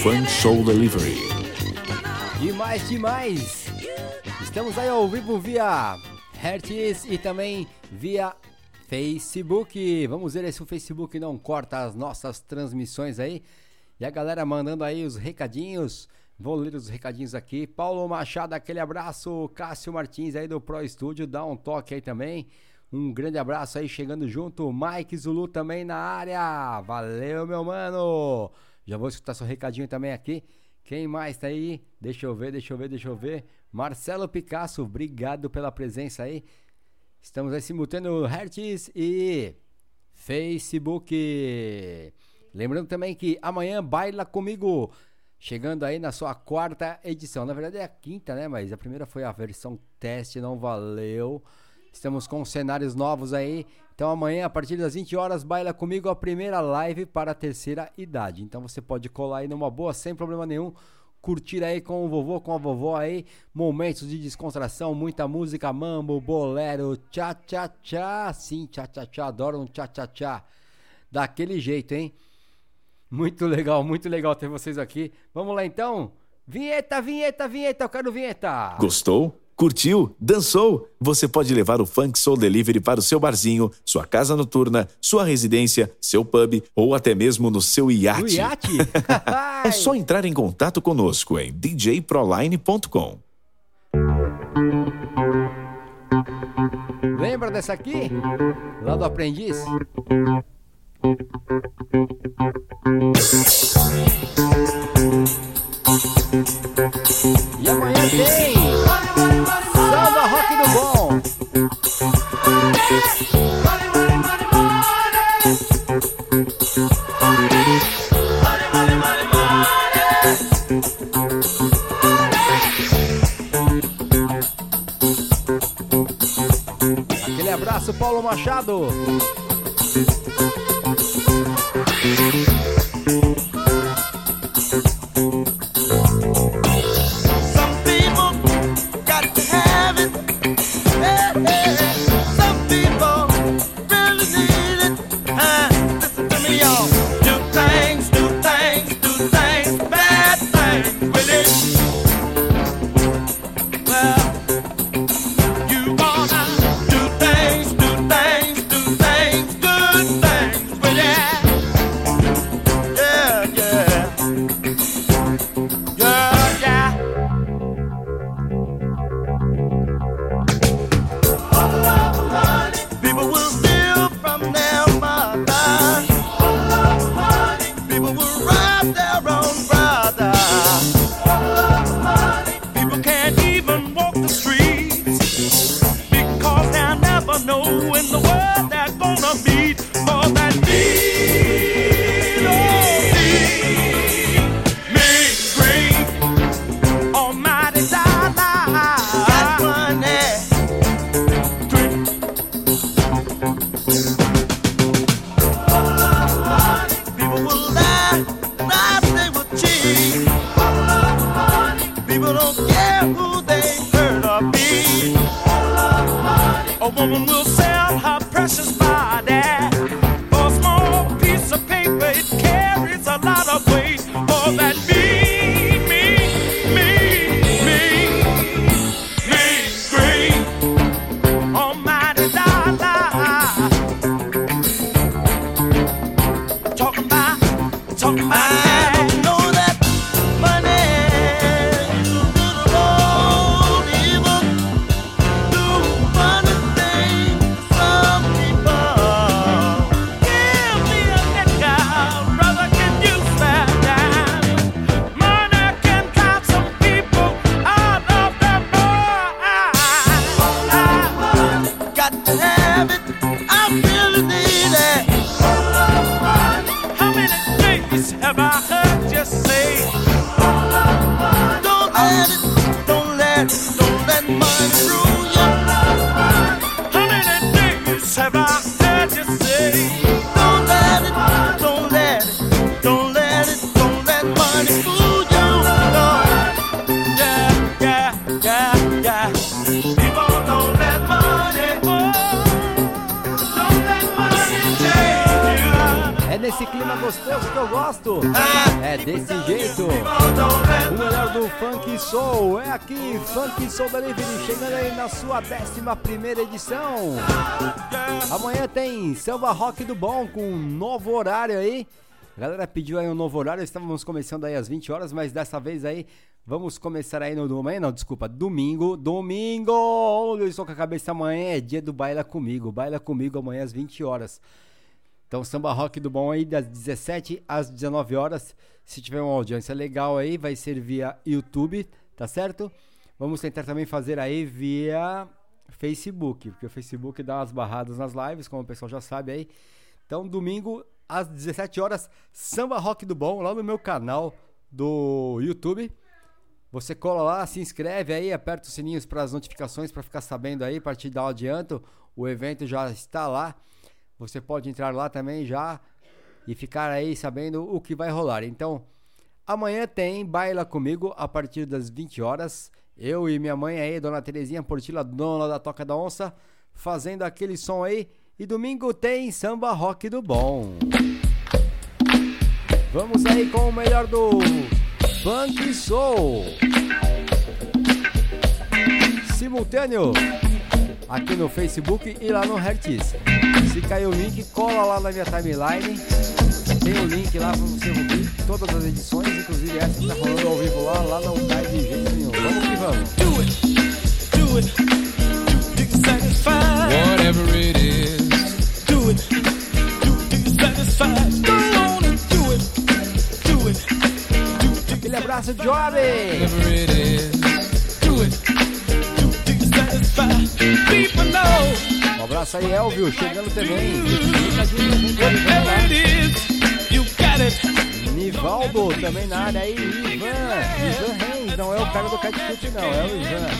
Funk 0.01 0.31
Soul 0.31 0.65
Delivery. 0.65 1.17
Demais, 2.41 2.89
demais! 2.89 3.67
Estamos 4.41 4.79
aí 4.79 4.89
ao 4.89 5.09
vivo 5.09 5.41
via 5.41 5.99
Hertz 6.35 7.05
e 7.07 7.19
também 7.19 7.67
via 7.91 8.33
Facebook. 8.87 10.07
Vamos 10.07 10.35
ver 10.35 10.53
se 10.53 10.63
o 10.63 10.67
Facebook 10.67 11.19
não 11.19 11.37
corta 11.37 11.79
as 11.79 11.97
nossas 11.97 12.39
transmissões 12.39 13.19
aí. 13.19 13.43
E 13.99 14.05
a 14.05 14.11
galera 14.11 14.47
mandando 14.47 14.85
aí 14.85 15.05
os 15.05 15.17
recadinhos. 15.17 16.09
Vou 16.39 16.55
ler 16.55 16.77
os 16.77 16.89
recadinhos 16.89 17.35
aqui. 17.35 17.67
Paulo 17.67 18.09
Machado, 18.09 18.53
aquele 18.53 18.79
abraço. 18.79 19.51
Cássio 19.53 19.93
Martins 19.93 20.37
aí 20.37 20.47
do 20.47 20.61
Pro 20.61 20.87
Studio, 20.89 21.27
dá 21.27 21.45
um 21.45 21.57
toque 21.57 21.95
aí 21.95 22.01
também. 22.01 22.47
Um 22.93 23.13
grande 23.13 23.39
abraço 23.39 23.79
aí, 23.79 23.89
chegando 23.89 24.29
junto. 24.29 24.73
Mike 24.73 25.17
Zulu 25.17 25.49
também 25.49 25.85
na 25.85 25.97
área. 25.97 26.81
Valeu, 26.83 27.47
meu 27.47 27.65
mano. 27.65 28.51
Já 28.87 28.97
vou 28.97 29.09
escutar 29.09 29.35
seu 29.35 29.47
recadinho 29.47 29.89
também 29.89 30.13
aqui. 30.13 30.45
Quem 30.85 31.09
mais 31.09 31.37
tá 31.39 31.47
aí? 31.47 31.83
Deixa 32.01 32.27
eu 32.27 32.35
ver, 32.35 32.53
deixa 32.53 32.75
eu 32.75 32.79
ver, 32.79 32.89
deixa 32.89 33.09
eu 33.09 33.17
ver. 33.17 33.45
Marcelo 33.73 34.29
Picasso, 34.29 34.83
obrigado 34.83 35.49
pela 35.49 35.73
presença 35.73 36.25
aí. 36.25 36.45
Estamos 37.21 37.55
aí 37.55 37.63
simultâneo 37.63 38.27
Hertz 38.27 38.91
e 38.95 39.57
Facebook. 40.13 41.15
Lembrando 42.53 42.87
também 42.87 43.15
que 43.15 43.39
amanhã 43.41 43.83
baila 43.83 44.27
comigo. 44.27 44.93
Chegando 45.39 45.85
aí 45.85 45.99
na 45.99 46.13
sua 46.13 46.35
quarta 46.35 47.01
edição. 47.03 47.45
Na 47.45 47.55
verdade 47.55 47.79
é 47.79 47.85
a 47.85 47.89
quinta, 47.89 48.35
né? 48.35 48.47
Mas 48.47 48.73
a 48.73 48.77
primeira 48.77 49.07
foi 49.07 49.25
a 49.25 49.33
versão 49.33 49.79
teste, 49.99 50.41
não 50.41 50.59
valeu. 50.59 51.43
Estamos 51.95 52.27
com 52.27 52.45
cenários 52.45 52.95
novos 52.97 53.33
aí. 53.33 53.65
Então 53.95 54.11
amanhã, 54.11 54.45
a 54.47 54.51
partir 54.51 54.77
das 54.77 54.95
20 54.95 55.17
horas, 55.17 55.45
baila 55.45 55.73
comigo 55.73 56.09
a 56.09 56.17
primeira 56.17 56.61
live 56.61 57.07
para 57.07 57.31
a 57.31 57.35
terceira 57.35 57.89
idade. 57.97 58.43
Então 58.43 58.61
você 58.61 58.83
pode 58.83 59.09
colar 59.09 59.39
aí 59.39 59.49
numa 59.49 59.71
boa, 59.71 59.95
sem 59.95 60.13
problema 60.13 60.45
nenhum. 60.45 60.73
Curtir 61.21 61.63
aí 61.63 61.81
com 61.81 62.05
o 62.05 62.09
vovô, 62.09 62.41
com 62.41 62.53
a 62.53 62.59
vovó 62.59 62.97
aí. 62.97 63.25
Momentos 63.55 64.09
de 64.09 64.19
descontração, 64.19 64.93
muita 64.93 65.29
música, 65.29 65.73
mambo, 65.73 66.21
bolero, 66.21 66.97
tchá 66.97 67.33
tchá 67.33 67.69
tchá. 67.69 68.33
Sim, 68.33 68.67
tchá 68.67 68.89
tchá 68.89 69.07
tchá. 69.07 69.27
Adoro 69.27 69.61
um 69.61 69.65
tchá 69.65 69.87
tchá 69.87 70.07
tchá. 70.09 70.45
Daquele 71.11 71.61
jeito, 71.61 71.93
hein? 71.93 72.13
Muito 73.09 73.47
legal, 73.47 73.85
muito 73.85 74.09
legal 74.09 74.35
ter 74.35 74.49
vocês 74.49 74.79
aqui. 74.79 75.13
Vamos 75.33 75.55
lá 75.55 75.65
então. 75.65 76.11
Vinheta, 76.45 77.01
vinheta, 77.01 77.47
vinheta. 77.47 77.85
Eu 77.85 77.89
quero 77.89 78.11
vinheta. 78.11 78.77
Gostou? 78.81 79.44
Curtiu? 79.65 80.15
Dançou? 80.21 80.91
Você 81.01 81.27
pode 81.27 81.55
levar 81.55 81.81
o 81.81 81.87
Funk 81.87 82.19
Soul 82.19 82.37
Delivery 82.37 82.81
para 82.81 83.01
o 83.01 83.03
seu 83.03 83.19
barzinho, 83.19 83.71
sua 83.83 84.05
casa 84.05 84.37
noturna, 84.37 84.87
sua 85.01 85.25
residência, 85.25 85.91
seu 85.99 86.23
pub 86.23 86.63
ou 86.77 86.95
até 86.95 87.15
mesmo 87.15 87.49
no 87.49 87.63
seu 87.63 87.91
iate. 87.91 88.37
Iate? 88.37 88.69
é 89.65 89.71
só 89.71 89.95
entrar 89.95 90.27
em 90.27 90.35
contato 90.35 90.83
conosco 90.83 91.39
em 91.39 91.51
djproline.com. 91.51 93.19
Lembra 97.19 97.51
dessa 97.51 97.73
aqui? 97.73 98.11
Lá 98.83 98.97
do 98.97 99.05
Aprendiz? 99.07 99.65
E 107.61 107.69
amanhã 107.69 108.09
tem 108.11 108.55
Samba 109.73 110.27
Rock 110.27 110.57
do 110.57 110.69
Bom. 110.71 111.21
Aquele 127.23 127.51
abraço, 127.51 127.95
Paulo 127.95 128.21
Machado. 128.21 128.89
primeira 305.93 306.41
edição. 306.41 307.17
Amanhã 308.31 308.67
tem 308.67 309.15
Samba 309.15 309.53
Rock 309.53 309.85
do 309.85 309.95
Bom 309.95 310.27
com 310.27 310.43
um 310.43 310.57
novo 310.57 311.13
horário 311.13 311.59
aí. 311.59 311.87
A 312.37 312.41
galera 312.41 312.67
pediu 312.67 312.99
aí 312.99 313.07
um 313.07 313.15
novo 313.15 313.39
horário, 313.39 313.63
estávamos 313.63 314.03
começando 314.03 314.45
aí 314.45 314.55
às 314.55 314.67
20 314.67 314.91
horas, 314.91 315.13
mas 315.13 315.31
dessa 315.31 315.61
vez 315.61 315.85
aí 315.85 316.07
vamos 316.47 316.79
começar 316.79 317.23
aí 317.23 317.35
no 317.35 317.47
domingo, 317.47 317.81
não, 317.81 317.93
desculpa, 317.93 318.27
domingo, 318.27 318.97
domingo, 318.97 319.73
oh, 319.73 320.39
eu 320.39 320.49
estou 320.49 320.65
com 320.65 320.73
a 320.73 320.75
cabeça 320.75 321.11
amanhã, 321.11 321.57
é 321.57 321.61
dia 321.61 321.83
do 321.83 321.93
Baila 321.93 322.25
Comigo, 322.25 322.73
Baila 322.73 322.99
Comigo 322.99 323.39
amanhã 323.39 323.63
às 323.63 323.73
20 323.73 324.03
horas. 324.03 324.41
Então 325.29 325.45
Samba 325.45 325.73
Rock 325.73 326.01
do 326.01 326.09
Bom 326.09 326.31
aí 326.31 326.47
das 326.47 326.67
17 326.67 327.43
às 327.47 327.71
19 327.71 328.17
horas, 328.17 328.57
se 328.85 329.03
tiver 329.03 329.21
uma 329.21 329.35
audiência 329.35 329.75
legal 329.75 330.17
aí, 330.17 330.39
vai 330.39 330.57
ser 330.57 330.81
via 330.81 331.17
YouTube, 331.27 331.87
tá 332.17 332.27
certo? 332.27 332.73
Vamos 333.19 333.41
tentar 333.41 333.65
também 333.65 333.85
fazer 333.85 334.19
aí 334.19 334.45
via 334.45 335.29
Facebook, 335.69 336.51
porque 336.51 336.67
o 336.67 336.71
Facebook 336.71 337.23
dá 337.23 337.37
umas 337.37 337.53
barradas 337.53 337.99
nas 337.99 338.13
lives, 338.13 338.49
como 338.49 338.63
o 338.63 338.67
pessoal 338.67 338.89
já 338.89 339.01
sabe 339.01 339.33
aí. 339.33 339.49
Então, 340.07 340.27
domingo 340.27 340.85
às 341.09 341.29
17 341.29 341.81
horas, 341.81 342.11
Samba 342.33 342.79
Rock 342.79 343.05
do 343.07 343.15
Bom, 343.15 343.41
lá 343.41 343.55
no 343.55 343.63
meu 343.63 343.79
canal 343.79 344.35
do 344.71 345.41
YouTube. 345.41 345.91
Você 346.73 346.95
cola 346.95 347.23
lá, 347.23 347.47
se 347.47 347.61
inscreve 347.61 348.13
aí, 348.13 348.33
aperta 348.33 348.67
os 348.67 348.75
sininhos 348.75 349.07
para 349.07 349.23
as 349.23 349.33
notificações 349.33 349.93
para 349.93 350.03
ficar 350.03 350.21
sabendo 350.21 350.65
aí, 350.65 350.79
a 350.79 350.81
partir 350.81 351.09
da 351.09 351.27
adianto, 351.29 351.83
o 352.17 352.27
evento 352.27 352.67
já 352.67 352.91
está 352.91 353.29
lá. 353.29 353.55
Você 354.19 354.41
pode 354.41 354.69
entrar 354.69 354.93
lá 354.93 355.09
também 355.09 355.45
já 355.45 355.81
e 356.47 356.55
ficar 356.55 356.91
aí 356.91 357.15
sabendo 357.15 357.63
o 357.63 357.81
que 357.81 357.95
vai 357.95 358.11
rolar. 358.11 358.43
Então, 358.43 358.85
amanhã 359.47 359.87
tem 359.87 360.27
Baila 360.27 360.65
Comigo 360.65 361.15
a 361.17 361.29
partir 361.29 361.65
das 361.65 361.89
20 361.89 362.21
horas. 362.21 362.71
Eu 362.97 363.29
e 363.29 363.41
minha 363.41 363.57
mãe 363.57 363.81
aí, 363.81 363.99
Dona 363.99 364.23
Terezinha 364.23 364.63
Portila, 364.63 365.03
dona 365.03 365.49
da 365.49 365.59
Toca 365.59 365.85
da 365.85 365.97
Onça, 365.97 366.33
fazendo 366.73 367.23
aquele 367.23 367.57
som 367.57 367.83
aí. 367.83 368.09
E 368.39 368.47
domingo 368.47 368.95
tem 368.95 369.33
samba 369.33 369.73
rock 369.73 370.09
do 370.09 370.23
bom. 370.23 370.75
Vamos 372.93 373.27
aí 373.27 373.51
com 373.51 373.69
o 373.69 373.73
melhor 373.73 374.07
do 374.07 374.39
Funk 375.25 375.75
Soul. 375.75 376.45
Simultâneo 379.37 380.13
aqui 381.09 381.35
no 381.35 381.49
Facebook 381.49 382.17
e 382.21 382.29
lá 382.29 382.47
no 382.47 382.55
Hertz. 382.55 383.15
Se 383.73 383.81
cair 383.81 384.07
o 384.07 384.13
link, 384.13 384.45
cola 384.53 384.85
lá 384.85 385.01
na 385.01 385.11
minha 385.11 385.25
timeline. 385.25 385.99
Tem 386.83 386.99
o 387.01 387.07
link 387.07 387.37
lá 387.39 387.51
para 387.51 387.61
você 387.61 387.89
ouvir 387.89 388.31
todas 388.47 388.77
as 388.77 388.85
edições, 388.85 389.29
inclusive 389.29 389.79
essa 389.79 390.01
que 390.01 390.07
tá 390.07 390.15
falando 390.15 390.47
ao 390.47 390.57
vivo 390.59 390.85
lá, 390.85 391.01
lá 391.03 391.21
não 391.21 391.35
cai 391.49 391.65
Know 405.47 405.53
Um 412.19 412.25
abraço 412.25 412.57
aí, 412.57 412.73
Elvio, 412.73 413.13
chegando 413.13 413.51
também. 413.55 414.03
whatever 415.21 415.69
it 415.83 415.93
is, 415.93 416.33
you 416.91 417.05
got 417.19 417.43
it. 417.43 417.61
Nivaldo 418.15 418.95
também 418.99 419.27
na 419.27 419.41
área 419.41 419.61
aí, 419.61 419.75
Ivan. 419.75 420.15
Ivan 420.15 420.63
Reis, 421.19 421.59
não 421.59 421.75
é 421.75 421.83
o 421.83 421.93
cara 421.93 422.09
do 422.09 422.17
Catchute, 422.17 422.71
não, 422.71 422.83
é 422.83 423.05
o 423.05 423.21
Ivan. 423.21 423.51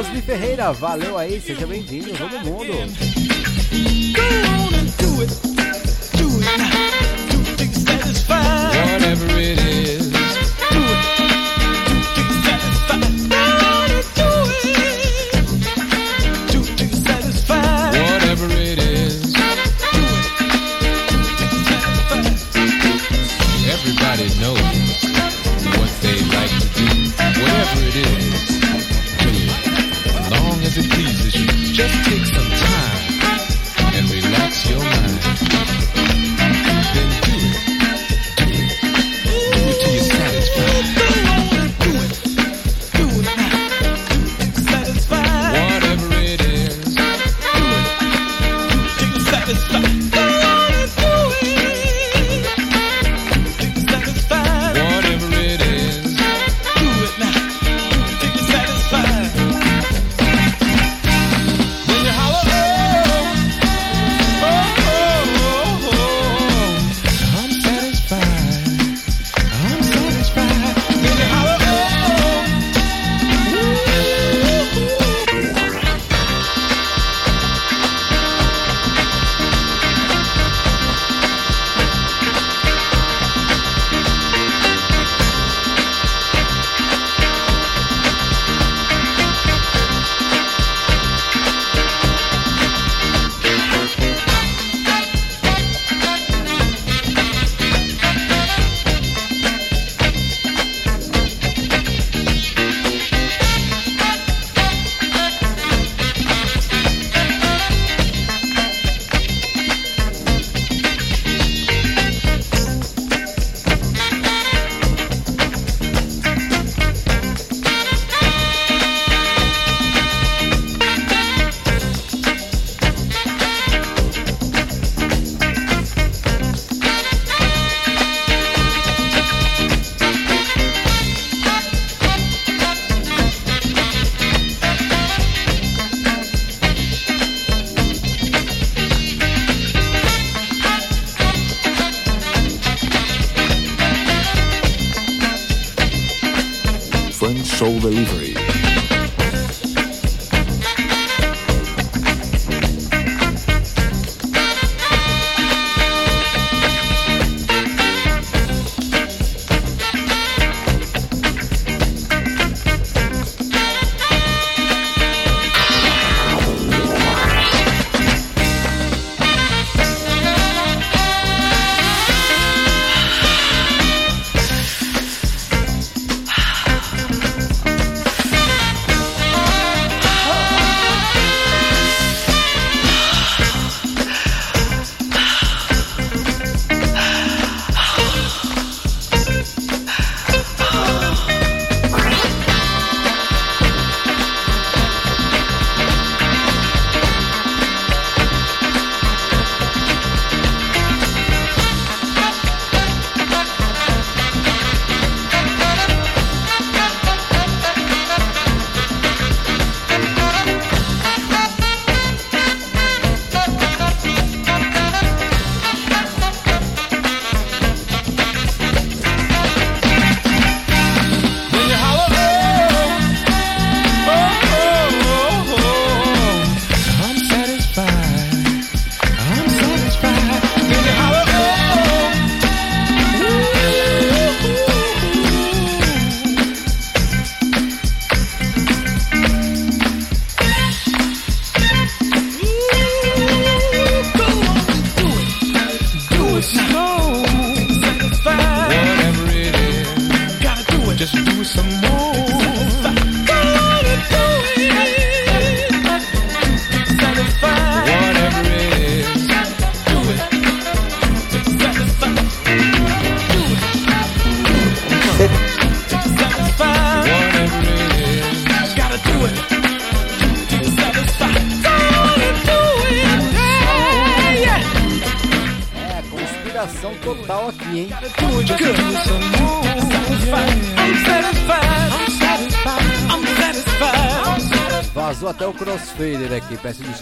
Osni 0.00 0.20
Ferreira, 0.20 0.72
valeu 0.72 1.16
aí, 1.16 1.40
seja 1.40 1.64
bem-vindo, 1.64 2.10
todo 2.10 2.40
mundo. 2.40 2.72
Go 4.12 4.24
on 4.64 4.74
and 4.74 4.90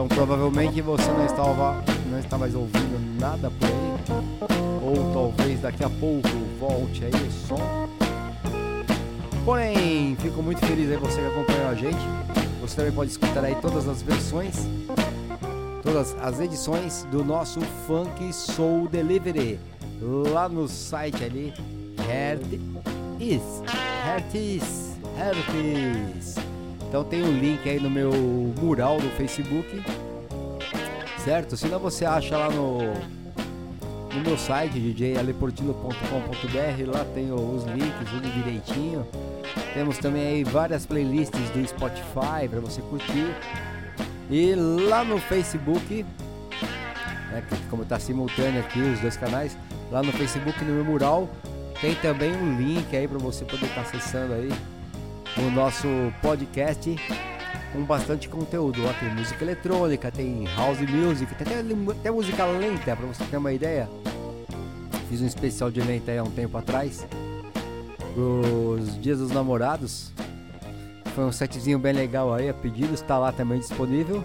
Então 0.00 0.08
provavelmente 0.08 0.80
você 0.80 1.12
não 1.12 1.26
estava 1.26 1.84
não 2.10 2.18
está 2.18 2.38
mais 2.38 2.54
ouvindo 2.54 3.20
nada 3.20 3.50
por 3.50 3.68
aí. 3.68 4.50
Ou 4.82 5.12
talvez 5.12 5.60
daqui 5.60 5.84
a 5.84 5.90
pouco 5.90 6.26
volte 6.58 7.04
aí 7.04 7.10
o 7.12 7.30
som. 7.30 7.86
Porém, 9.44 10.16
fico 10.18 10.42
muito 10.42 10.64
feliz 10.64 10.90
aí 10.90 10.96
você 10.96 11.20
que 11.20 11.26
acompanhou 11.26 11.68
a 11.68 11.74
gente. 11.74 11.98
Você 12.62 12.76
também 12.76 12.92
pode 12.92 13.10
escutar 13.10 13.44
aí 13.44 13.54
todas 13.56 13.86
as 13.86 14.00
versões, 14.00 14.66
todas 15.82 16.16
as 16.18 16.40
edições 16.40 17.06
do 17.10 17.22
nosso 17.22 17.60
Funk 17.86 18.32
Soul 18.32 18.88
Delivery 18.88 19.60
lá 20.00 20.48
no 20.48 20.66
site 20.66 21.22
ali 21.24 21.52
Heart 22.08 22.58
is 23.20 23.42
Heart 24.06 24.34
is 24.34 24.98
Heart 25.18 26.16
is. 26.16 26.49
Então 26.90 27.04
tem 27.04 27.22
um 27.22 27.30
link 27.30 27.70
aí 27.70 27.78
no 27.78 27.88
meu 27.88 28.10
mural 28.60 29.00
do 29.00 29.08
Facebook, 29.10 29.80
certo? 31.24 31.56
Se 31.56 31.68
não 31.68 31.78
você 31.78 32.04
acha 32.04 32.36
lá 32.36 32.50
no 32.50 32.80
no 34.12 34.22
meu 34.22 34.36
site 34.36 34.76
djaleportino.com.br, 34.92 36.90
lá 36.92 37.04
tem 37.14 37.30
os 37.30 37.62
links, 37.62 38.10
tudo 38.10 38.28
direitinho. 38.28 39.06
Temos 39.72 39.98
também 39.98 40.26
aí 40.26 40.42
várias 40.42 40.84
playlists 40.84 41.48
do 41.50 41.64
Spotify 41.64 42.48
para 42.50 42.58
você 42.58 42.82
curtir. 42.82 43.36
E 44.28 44.56
lá 44.56 45.04
no 45.04 45.18
Facebook, 45.18 46.04
né, 47.30 47.44
como 47.70 47.84
está 47.84 48.00
simultâneo 48.00 48.58
aqui 48.62 48.80
os 48.80 48.98
dois 48.98 49.16
canais, 49.16 49.56
lá 49.92 50.02
no 50.02 50.10
Facebook 50.10 50.64
no 50.64 50.72
meu 50.72 50.84
mural 50.84 51.30
tem 51.80 51.94
também 51.94 52.34
um 52.34 52.58
link 52.58 52.96
aí 52.96 53.06
para 53.06 53.18
você 53.18 53.44
poder 53.44 53.66
estar 53.66 53.82
acessando 53.82 54.34
aí 54.34 54.50
o 55.36 55.50
nosso 55.50 55.86
podcast 56.20 56.96
com 57.72 57.82
bastante 57.84 58.28
conteúdo. 58.28 58.82
Lá 58.82 58.92
tem 58.94 59.08
música 59.14 59.44
eletrônica, 59.44 60.10
tem 60.10 60.44
house 60.56 60.80
music, 60.80 61.34
tem 61.34 61.46
até, 61.46 61.92
até 61.92 62.10
música 62.10 62.44
lenta 62.46 62.96
para 62.96 63.06
você 63.06 63.24
ter 63.24 63.36
uma 63.36 63.52
ideia. 63.52 63.88
Fiz 65.08 65.20
um 65.20 65.26
especial 65.26 65.70
de 65.70 65.80
lenta 65.80 66.10
aí 66.10 66.18
há 66.18 66.22
um 66.22 66.30
tempo 66.30 66.56
atrás, 66.56 67.06
os 68.16 69.00
Dias 69.00 69.18
dos 69.18 69.30
Namorados. 69.30 70.12
Foi 71.14 71.24
um 71.24 71.32
setzinho 71.32 71.78
bem 71.78 71.92
legal 71.92 72.32
aí, 72.32 72.48
a 72.48 72.54
pedido, 72.54 72.94
está 72.94 73.18
lá 73.18 73.32
também 73.32 73.58
disponível. 73.58 74.24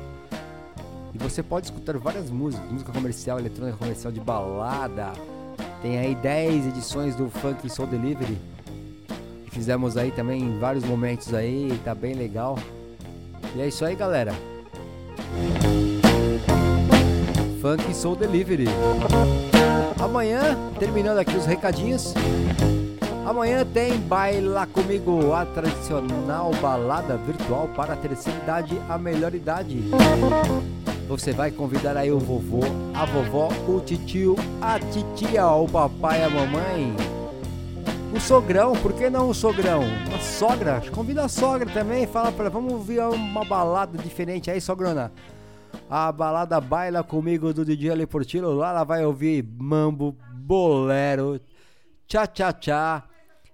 E 1.13 1.17
você 1.17 1.41
pode 1.41 1.67
escutar 1.67 1.97
várias 1.97 2.29
músicas, 2.29 2.69
música 2.69 2.91
comercial, 2.91 3.39
eletrônica 3.39 3.77
comercial 3.77 4.11
de 4.11 4.19
balada. 4.19 5.13
Tem 5.81 5.97
aí 5.97 6.13
10 6.13 6.67
edições 6.67 7.15
do 7.15 7.29
Funk 7.29 7.67
Soul 7.69 7.87
Delivery. 7.87 8.37
Fizemos 9.55 9.95
aí 9.95 10.11
também 10.11 10.59
vários 10.59 10.83
momentos 10.83 11.33
aí, 11.33 11.79
tá 11.85 11.95
bem 11.95 12.13
legal. 12.13 12.59
E 13.55 13.61
é 13.61 13.67
isso 13.69 13.85
aí, 13.85 13.95
galera. 13.95 14.33
Funk 17.61 17.95
Soul 17.95 18.17
Delivery. 18.17 18.65
Amanhã, 19.97 20.57
terminando 20.77 21.19
aqui 21.19 21.37
os 21.37 21.45
recadinhos. 21.45 22.13
Amanhã 23.25 23.65
tem 23.65 23.97
Baila 23.97 24.67
Comigo, 24.67 25.31
a 25.31 25.45
tradicional 25.45 26.51
balada 26.61 27.15
virtual 27.15 27.69
para 27.69 27.93
a 27.93 27.95
terceira 27.95 28.37
idade, 28.39 28.77
a 28.89 28.97
melhor 28.97 29.33
idade. 29.33 29.81
Você 31.07 31.31
vai 31.31 31.49
convidar 31.49 31.95
aí 31.95 32.11
o 32.11 32.19
vovô, 32.19 32.59
a 32.93 33.05
vovó, 33.05 33.47
o 33.69 33.79
titio, 33.79 34.35
a 34.61 34.77
titia, 34.79 35.47
o 35.47 35.65
papai, 35.65 36.25
a 36.25 36.29
mamãe. 36.29 37.14
O 38.15 38.19
sogrão, 38.21 38.71
por 38.71 38.93
que 38.93 39.09
não 39.09 39.29
o 39.29 39.33
sogrão? 39.33 39.81
A 40.15 40.19
sogra, 40.19 40.81
convida 40.89 41.25
a 41.25 41.27
sogra 41.27 41.69
também, 41.69 42.07
fala 42.07 42.31
pra 42.31 42.45
ela, 42.45 42.49
vamos 42.49 42.71
ouvir 42.71 43.01
uma 43.01 43.43
balada 43.43 43.97
diferente 43.97 44.49
aí, 44.49 44.61
sogrona. 44.61 45.11
A 45.89 46.13
balada 46.13 46.61
Baila 46.61 47.03
Comigo 47.03 47.53
do 47.53 47.65
DJ 47.65 47.93
Leportilo, 47.93 48.53
lá 48.53 48.69
ela 48.69 48.83
vai 48.85 49.05
ouvir 49.05 49.43
mambo, 49.43 50.15
bolero, 50.33 51.41
tchá-tchá-tchá, 52.07 53.03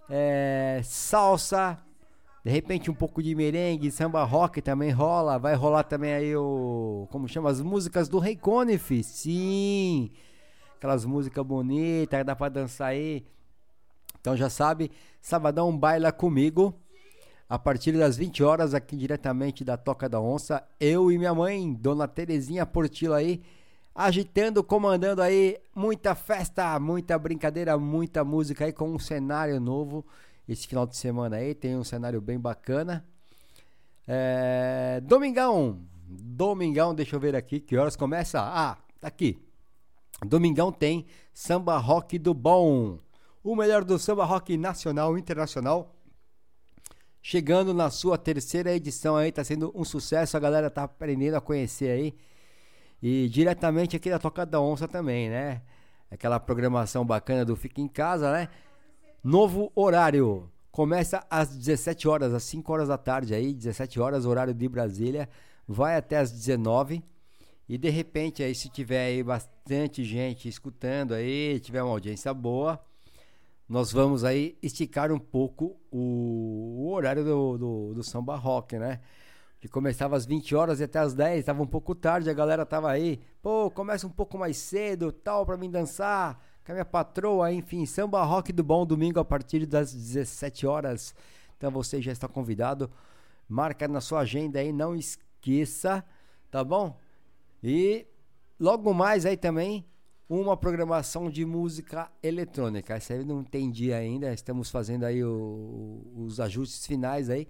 é, 0.08 0.82
salsa, 0.84 1.80
de 2.46 2.52
repente 2.52 2.92
um 2.92 2.94
pouco 2.94 3.24
de 3.24 3.34
merengue, 3.34 3.90
samba 3.90 4.24
rock 4.24 4.62
também 4.62 4.92
rola, 4.92 5.40
vai 5.40 5.56
rolar 5.56 5.84
também 5.84 6.14
aí 6.14 6.36
o, 6.36 7.08
como 7.10 7.28
chama, 7.28 7.50
as 7.50 7.62
músicas 7.62 8.08
do 8.08 8.20
Rei 8.20 8.36
Conif, 8.36 9.02
sim, 9.02 10.12
aquelas 10.78 11.04
músicas 11.04 11.44
bonitas 11.44 12.24
dá 12.24 12.36
pra 12.36 12.48
dançar 12.48 12.90
aí. 12.90 13.26
Então 14.22 14.38
já 14.38 14.50
sabe, 14.50 14.92
sabadão 15.20 15.76
baila 15.76 16.12
comigo. 16.12 16.74
A 17.50 17.60
partir 17.60 17.92
das 17.92 18.16
20 18.16 18.44
horas, 18.44 18.74
aqui 18.74 18.96
diretamente 18.96 19.66
da 19.66 19.76
Toca 19.76 20.08
da 20.08 20.22
Onça, 20.22 20.64
eu 20.80 21.12
e 21.12 21.18
minha 21.18 21.36
mãe, 21.36 21.74
Dona 21.74 22.08
Terezinha 22.08 22.66
Portila 22.66 23.18
aí, 23.18 23.42
agitando, 23.94 24.64
comandando 24.64 25.22
aí 25.22 25.58
muita 25.76 26.16
festa, 26.16 26.80
muita 26.80 27.20
brincadeira, 27.20 27.78
muita 27.78 28.24
música 28.24 28.64
aí 28.64 28.72
com 28.72 28.90
um 28.90 28.98
cenário 28.98 29.60
novo. 29.60 30.06
Esse 30.48 30.66
final 30.66 30.88
de 30.88 30.96
semana 30.96 31.38
aí 31.38 31.54
tem 31.54 31.76
um 31.76 31.84
cenário 31.84 32.22
bem 32.22 32.40
bacana. 32.40 33.04
É... 34.08 35.02
Domingão, 35.04 35.82
Domingão, 36.08 36.96
deixa 36.96 37.16
eu 37.16 37.20
ver 37.20 37.36
aqui 37.36 37.60
que 37.60 37.76
horas 37.76 37.96
começa. 37.96 38.40
Ah, 38.40 38.78
tá 39.00 39.08
aqui. 39.08 39.38
Domingão 40.26 40.72
tem 40.72 41.06
samba 41.34 41.78
rock 41.78 42.18
do 42.18 42.34
bom. 42.34 42.98
O 43.44 43.56
melhor 43.56 43.84
do 43.84 43.98
samba 43.98 44.24
rock 44.24 44.56
nacional 44.56 45.18
e 45.18 45.20
internacional. 45.20 45.96
Chegando 47.22 47.74
na 47.74 47.90
sua 47.90 48.18
terceira 48.18 48.74
edição 48.74 49.16
aí, 49.16 49.32
tá 49.32 49.44
sendo 49.44 49.72
um 49.76 49.84
sucesso, 49.84 50.38
a 50.38 50.40
galera 50.40 50.70
tá 50.70 50.84
aprendendo 50.84 51.36
a 51.36 51.42
conhecer 51.42 51.90
aí. 51.90 52.16
E 53.02 53.28
diretamente 53.30 53.96
aqui 53.96 54.10
da 54.10 54.20
Toca 54.20 54.46
da 54.46 54.62
Onça 54.62 54.88
também, 54.88 55.30
né? 55.30 55.62
Aquela 56.10 56.40
programação 56.40 57.04
bacana 57.04 57.44
do 57.44 57.56
Fica 57.56 57.82
em 57.82 57.88
Casa, 57.88 58.32
né? 58.32 58.48
Novo 59.24 59.72
horário. 59.76 60.52
Começa 60.72 61.26
às 61.30 61.50
17 61.56 62.08
horas, 62.08 62.34
às 62.34 62.44
5 62.44 62.72
horas 62.72 62.88
da 62.88 62.98
tarde 62.98 63.34
aí, 63.34 63.54
17 63.54 64.00
horas, 64.00 64.26
horário 64.26 64.54
de 64.54 64.70
Brasília. 64.70 65.28
Vai 65.68 65.96
até 65.96 66.18
às 66.18 66.32
19 66.32 67.04
e 67.68 67.78
de 67.78 67.90
repente 67.90 68.44
aí 68.44 68.54
se 68.54 68.70
tiver 68.70 69.06
aí 69.06 69.24
bastante 69.24 70.04
gente 70.04 70.48
escutando 70.48 71.14
aí, 71.14 71.60
tiver 71.60 71.82
uma 71.82 71.92
audiência 71.92 72.34
boa, 72.34 72.80
nós 73.72 73.90
vamos 73.90 74.26
aí 74.26 74.58
esticar 74.62 75.14
um 75.14 75.18
pouco 75.18 75.80
o, 75.90 76.76
o 76.78 76.92
horário 76.92 77.24
do, 77.24 77.58
do, 77.58 77.94
do, 77.94 78.04
samba 78.04 78.36
rock, 78.36 78.78
né? 78.78 79.00
Que 79.62 79.70
começava 79.70 80.18
às 80.18 80.26
20 80.26 80.54
horas 80.54 80.82
e 80.82 80.84
até 80.84 81.00
às 81.00 81.14
10, 81.14 81.40
estava 81.40 81.64
um 81.64 81.68
pouco 81.68 81.96
tarde, 81.96 82.30
a 82.30 82.34
galera 82.34 82.66
tava 82.66 82.92
aí, 82.92 83.22
pô, 83.42 83.72
começa 83.72 84.06
um 84.06 84.10
pouco 84.10 84.38
mais 84.38 84.58
cedo, 84.58 85.10
tal, 85.10 85.46
para 85.46 85.56
mim 85.56 85.72
dançar, 85.72 86.38
com 86.66 86.74
a 86.74 86.76
minha 86.76 86.84
patroa, 86.84 87.50
enfim, 87.50 87.86
samba 87.86 88.22
rock 88.26 88.52
do 88.52 88.62
bom, 88.62 88.86
domingo 88.86 89.22
a 89.22 89.26
partir 89.26 89.66
das 89.66 89.94
17 89.94 90.68
horas. 90.68 91.16
Então 91.56 91.72
você 91.72 92.02
já 92.02 92.12
está 92.12 92.28
convidado, 92.28 92.92
marca 93.48 93.88
na 93.88 94.02
sua 94.02 94.20
agenda 94.20 94.60
aí, 94.60 94.74
não 94.74 94.94
esqueça, 94.94 96.04
tá 96.50 96.62
bom? 96.62 97.00
E 97.64 98.06
logo 98.60 98.94
mais 98.94 99.26
aí 99.26 99.38
também 99.38 99.86
uma 100.40 100.56
programação 100.56 101.30
de 101.30 101.46
música 101.46 102.10
eletrônica. 102.24 102.94
Essa 102.96 103.14
aí 103.16 103.26
não 103.26 103.42
entendi 103.42 103.92
ainda. 103.92 104.34
Estamos 104.34 104.72
fazendo 104.72 105.04
aí 105.04 105.22
o- 105.22 106.02
os 106.16 106.40
ajustes 106.40 106.88
finais 106.88 107.30
aí 107.30 107.50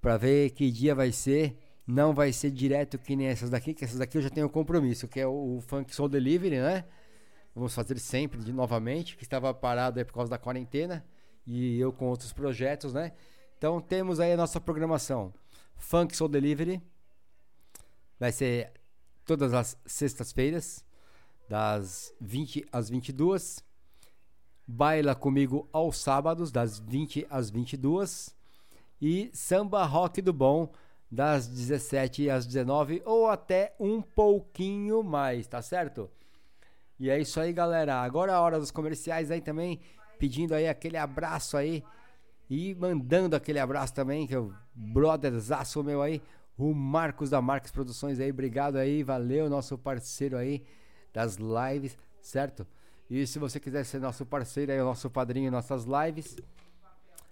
para 0.00 0.16
ver 0.16 0.50
que 0.50 0.70
dia 0.70 0.94
vai 0.94 1.10
ser. 1.10 1.56
Não 1.84 2.14
vai 2.14 2.32
ser 2.32 2.52
direto 2.52 2.98
que 2.98 3.16
nem 3.16 3.26
essas 3.26 3.50
daqui, 3.50 3.74
que 3.74 3.84
essas 3.84 3.98
daqui 3.98 4.16
eu 4.16 4.22
já 4.22 4.30
tenho 4.30 4.48
compromisso, 4.48 5.08
que 5.08 5.18
é 5.18 5.26
o, 5.26 5.56
o 5.56 5.60
Funk 5.60 5.92
Soul 5.92 6.08
Delivery, 6.08 6.58
né? 6.60 6.84
Vamos 7.52 7.74
fazer 7.74 7.98
sempre 7.98 8.40
de 8.40 8.52
novamente, 8.52 9.16
que 9.16 9.24
estava 9.24 9.52
parado 9.52 9.98
aí 9.98 10.04
por 10.04 10.14
causa 10.14 10.30
da 10.30 10.38
quarentena 10.38 11.04
e 11.44 11.80
eu 11.80 11.92
com 11.92 12.06
outros 12.06 12.32
projetos, 12.32 12.94
né? 12.94 13.10
Então 13.58 13.80
temos 13.80 14.20
aí 14.20 14.32
a 14.32 14.36
nossa 14.36 14.60
programação. 14.60 15.34
Funk 15.76 16.16
Soul 16.16 16.28
Delivery 16.28 16.80
vai 18.20 18.30
ser 18.30 18.72
todas 19.24 19.52
as 19.52 19.76
sextas-feiras, 19.84 20.84
das 21.52 22.14
20 22.18 22.66
às 22.72 22.88
22. 22.88 23.62
Baila 24.66 25.14
comigo 25.14 25.68
aos 25.70 25.98
sábados, 25.98 26.50
das 26.50 26.78
20 26.78 27.26
às 27.28 27.50
22. 27.50 28.34
E 28.98 29.30
samba 29.34 29.84
rock 29.84 30.22
do 30.22 30.32
bom, 30.32 30.72
das 31.10 31.46
17 31.46 32.30
às 32.30 32.46
19 32.46 33.02
ou 33.04 33.28
até 33.28 33.74
um 33.78 34.00
pouquinho 34.00 35.02
mais, 35.02 35.46
tá 35.46 35.60
certo? 35.60 36.10
E 36.98 37.10
é 37.10 37.20
isso 37.20 37.38
aí, 37.38 37.52
galera. 37.52 37.96
Agora 38.00 38.32
é 38.32 38.34
a 38.34 38.40
hora 38.40 38.58
dos 38.58 38.70
comerciais 38.70 39.30
aí 39.30 39.42
também, 39.42 39.78
pedindo 40.18 40.54
aí 40.54 40.66
aquele 40.66 40.96
abraço 40.96 41.58
aí 41.58 41.84
e 42.48 42.74
mandando 42.76 43.36
aquele 43.36 43.58
abraço 43.58 43.92
também, 43.92 44.26
que 44.26 44.34
é 44.34 44.38
o 44.38 44.54
brotherzaço 44.74 45.84
meu 45.84 46.00
aí, 46.00 46.22
o 46.56 46.72
Marcos 46.72 47.28
da 47.28 47.42
Marques 47.42 47.70
Produções 47.70 48.18
aí. 48.18 48.30
Obrigado 48.30 48.76
aí, 48.76 49.02
valeu, 49.02 49.50
nosso 49.50 49.76
parceiro 49.76 50.38
aí 50.38 50.64
das 51.12 51.36
lives, 51.36 51.96
certo? 52.20 52.66
E 53.10 53.26
se 53.26 53.38
você 53.38 53.60
quiser 53.60 53.84
ser 53.84 54.00
nosso 54.00 54.24
parceiro 54.24 54.72
aí, 54.72 54.80
o 54.80 54.84
nosso 54.84 55.10
padrinho 55.10 55.48
em 55.48 55.50
nossas 55.50 55.84
lives, 55.84 56.36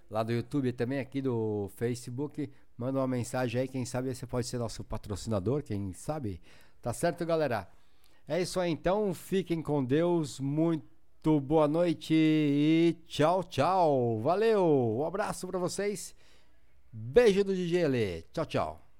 lá 0.09 0.21
do 0.21 0.31
YouTube 0.31 0.71
também, 0.73 0.99
aqui 0.99 1.21
do 1.21 1.69
Facebook, 1.75 2.49
manda 2.77 2.99
uma 2.99 3.07
mensagem 3.07 3.61
aí, 3.61 3.67
quem 3.67 3.85
sabe 3.85 4.13
você 4.13 4.27
pode 4.27 4.47
ser 4.47 4.57
nosso 4.57 4.83
patrocinador, 4.83 5.63
quem 5.63 5.91
sabe? 5.93 6.39
Tá 6.81 6.93
certo, 6.93 7.25
galera? 7.25 7.67
É 8.27 8.41
isso 8.41 8.59
aí 8.59 8.71
então, 8.71 9.13
fiquem 9.13 9.61
com 9.61 9.83
Deus, 9.83 10.39
muito 10.39 11.39
boa 11.39 11.67
noite 11.67 12.13
e 12.13 12.95
tchau, 13.07 13.43
tchau. 13.43 14.19
Valeu, 14.21 14.97
um 14.99 15.05
abraço 15.05 15.47
pra 15.47 15.57
vocês. 15.57 16.15
Beijo 16.91 17.43
do 17.43 17.55
DJ 17.55 17.87
Lê. 17.87 18.21
Tchau, 18.33 18.45
tchau. 18.45 18.90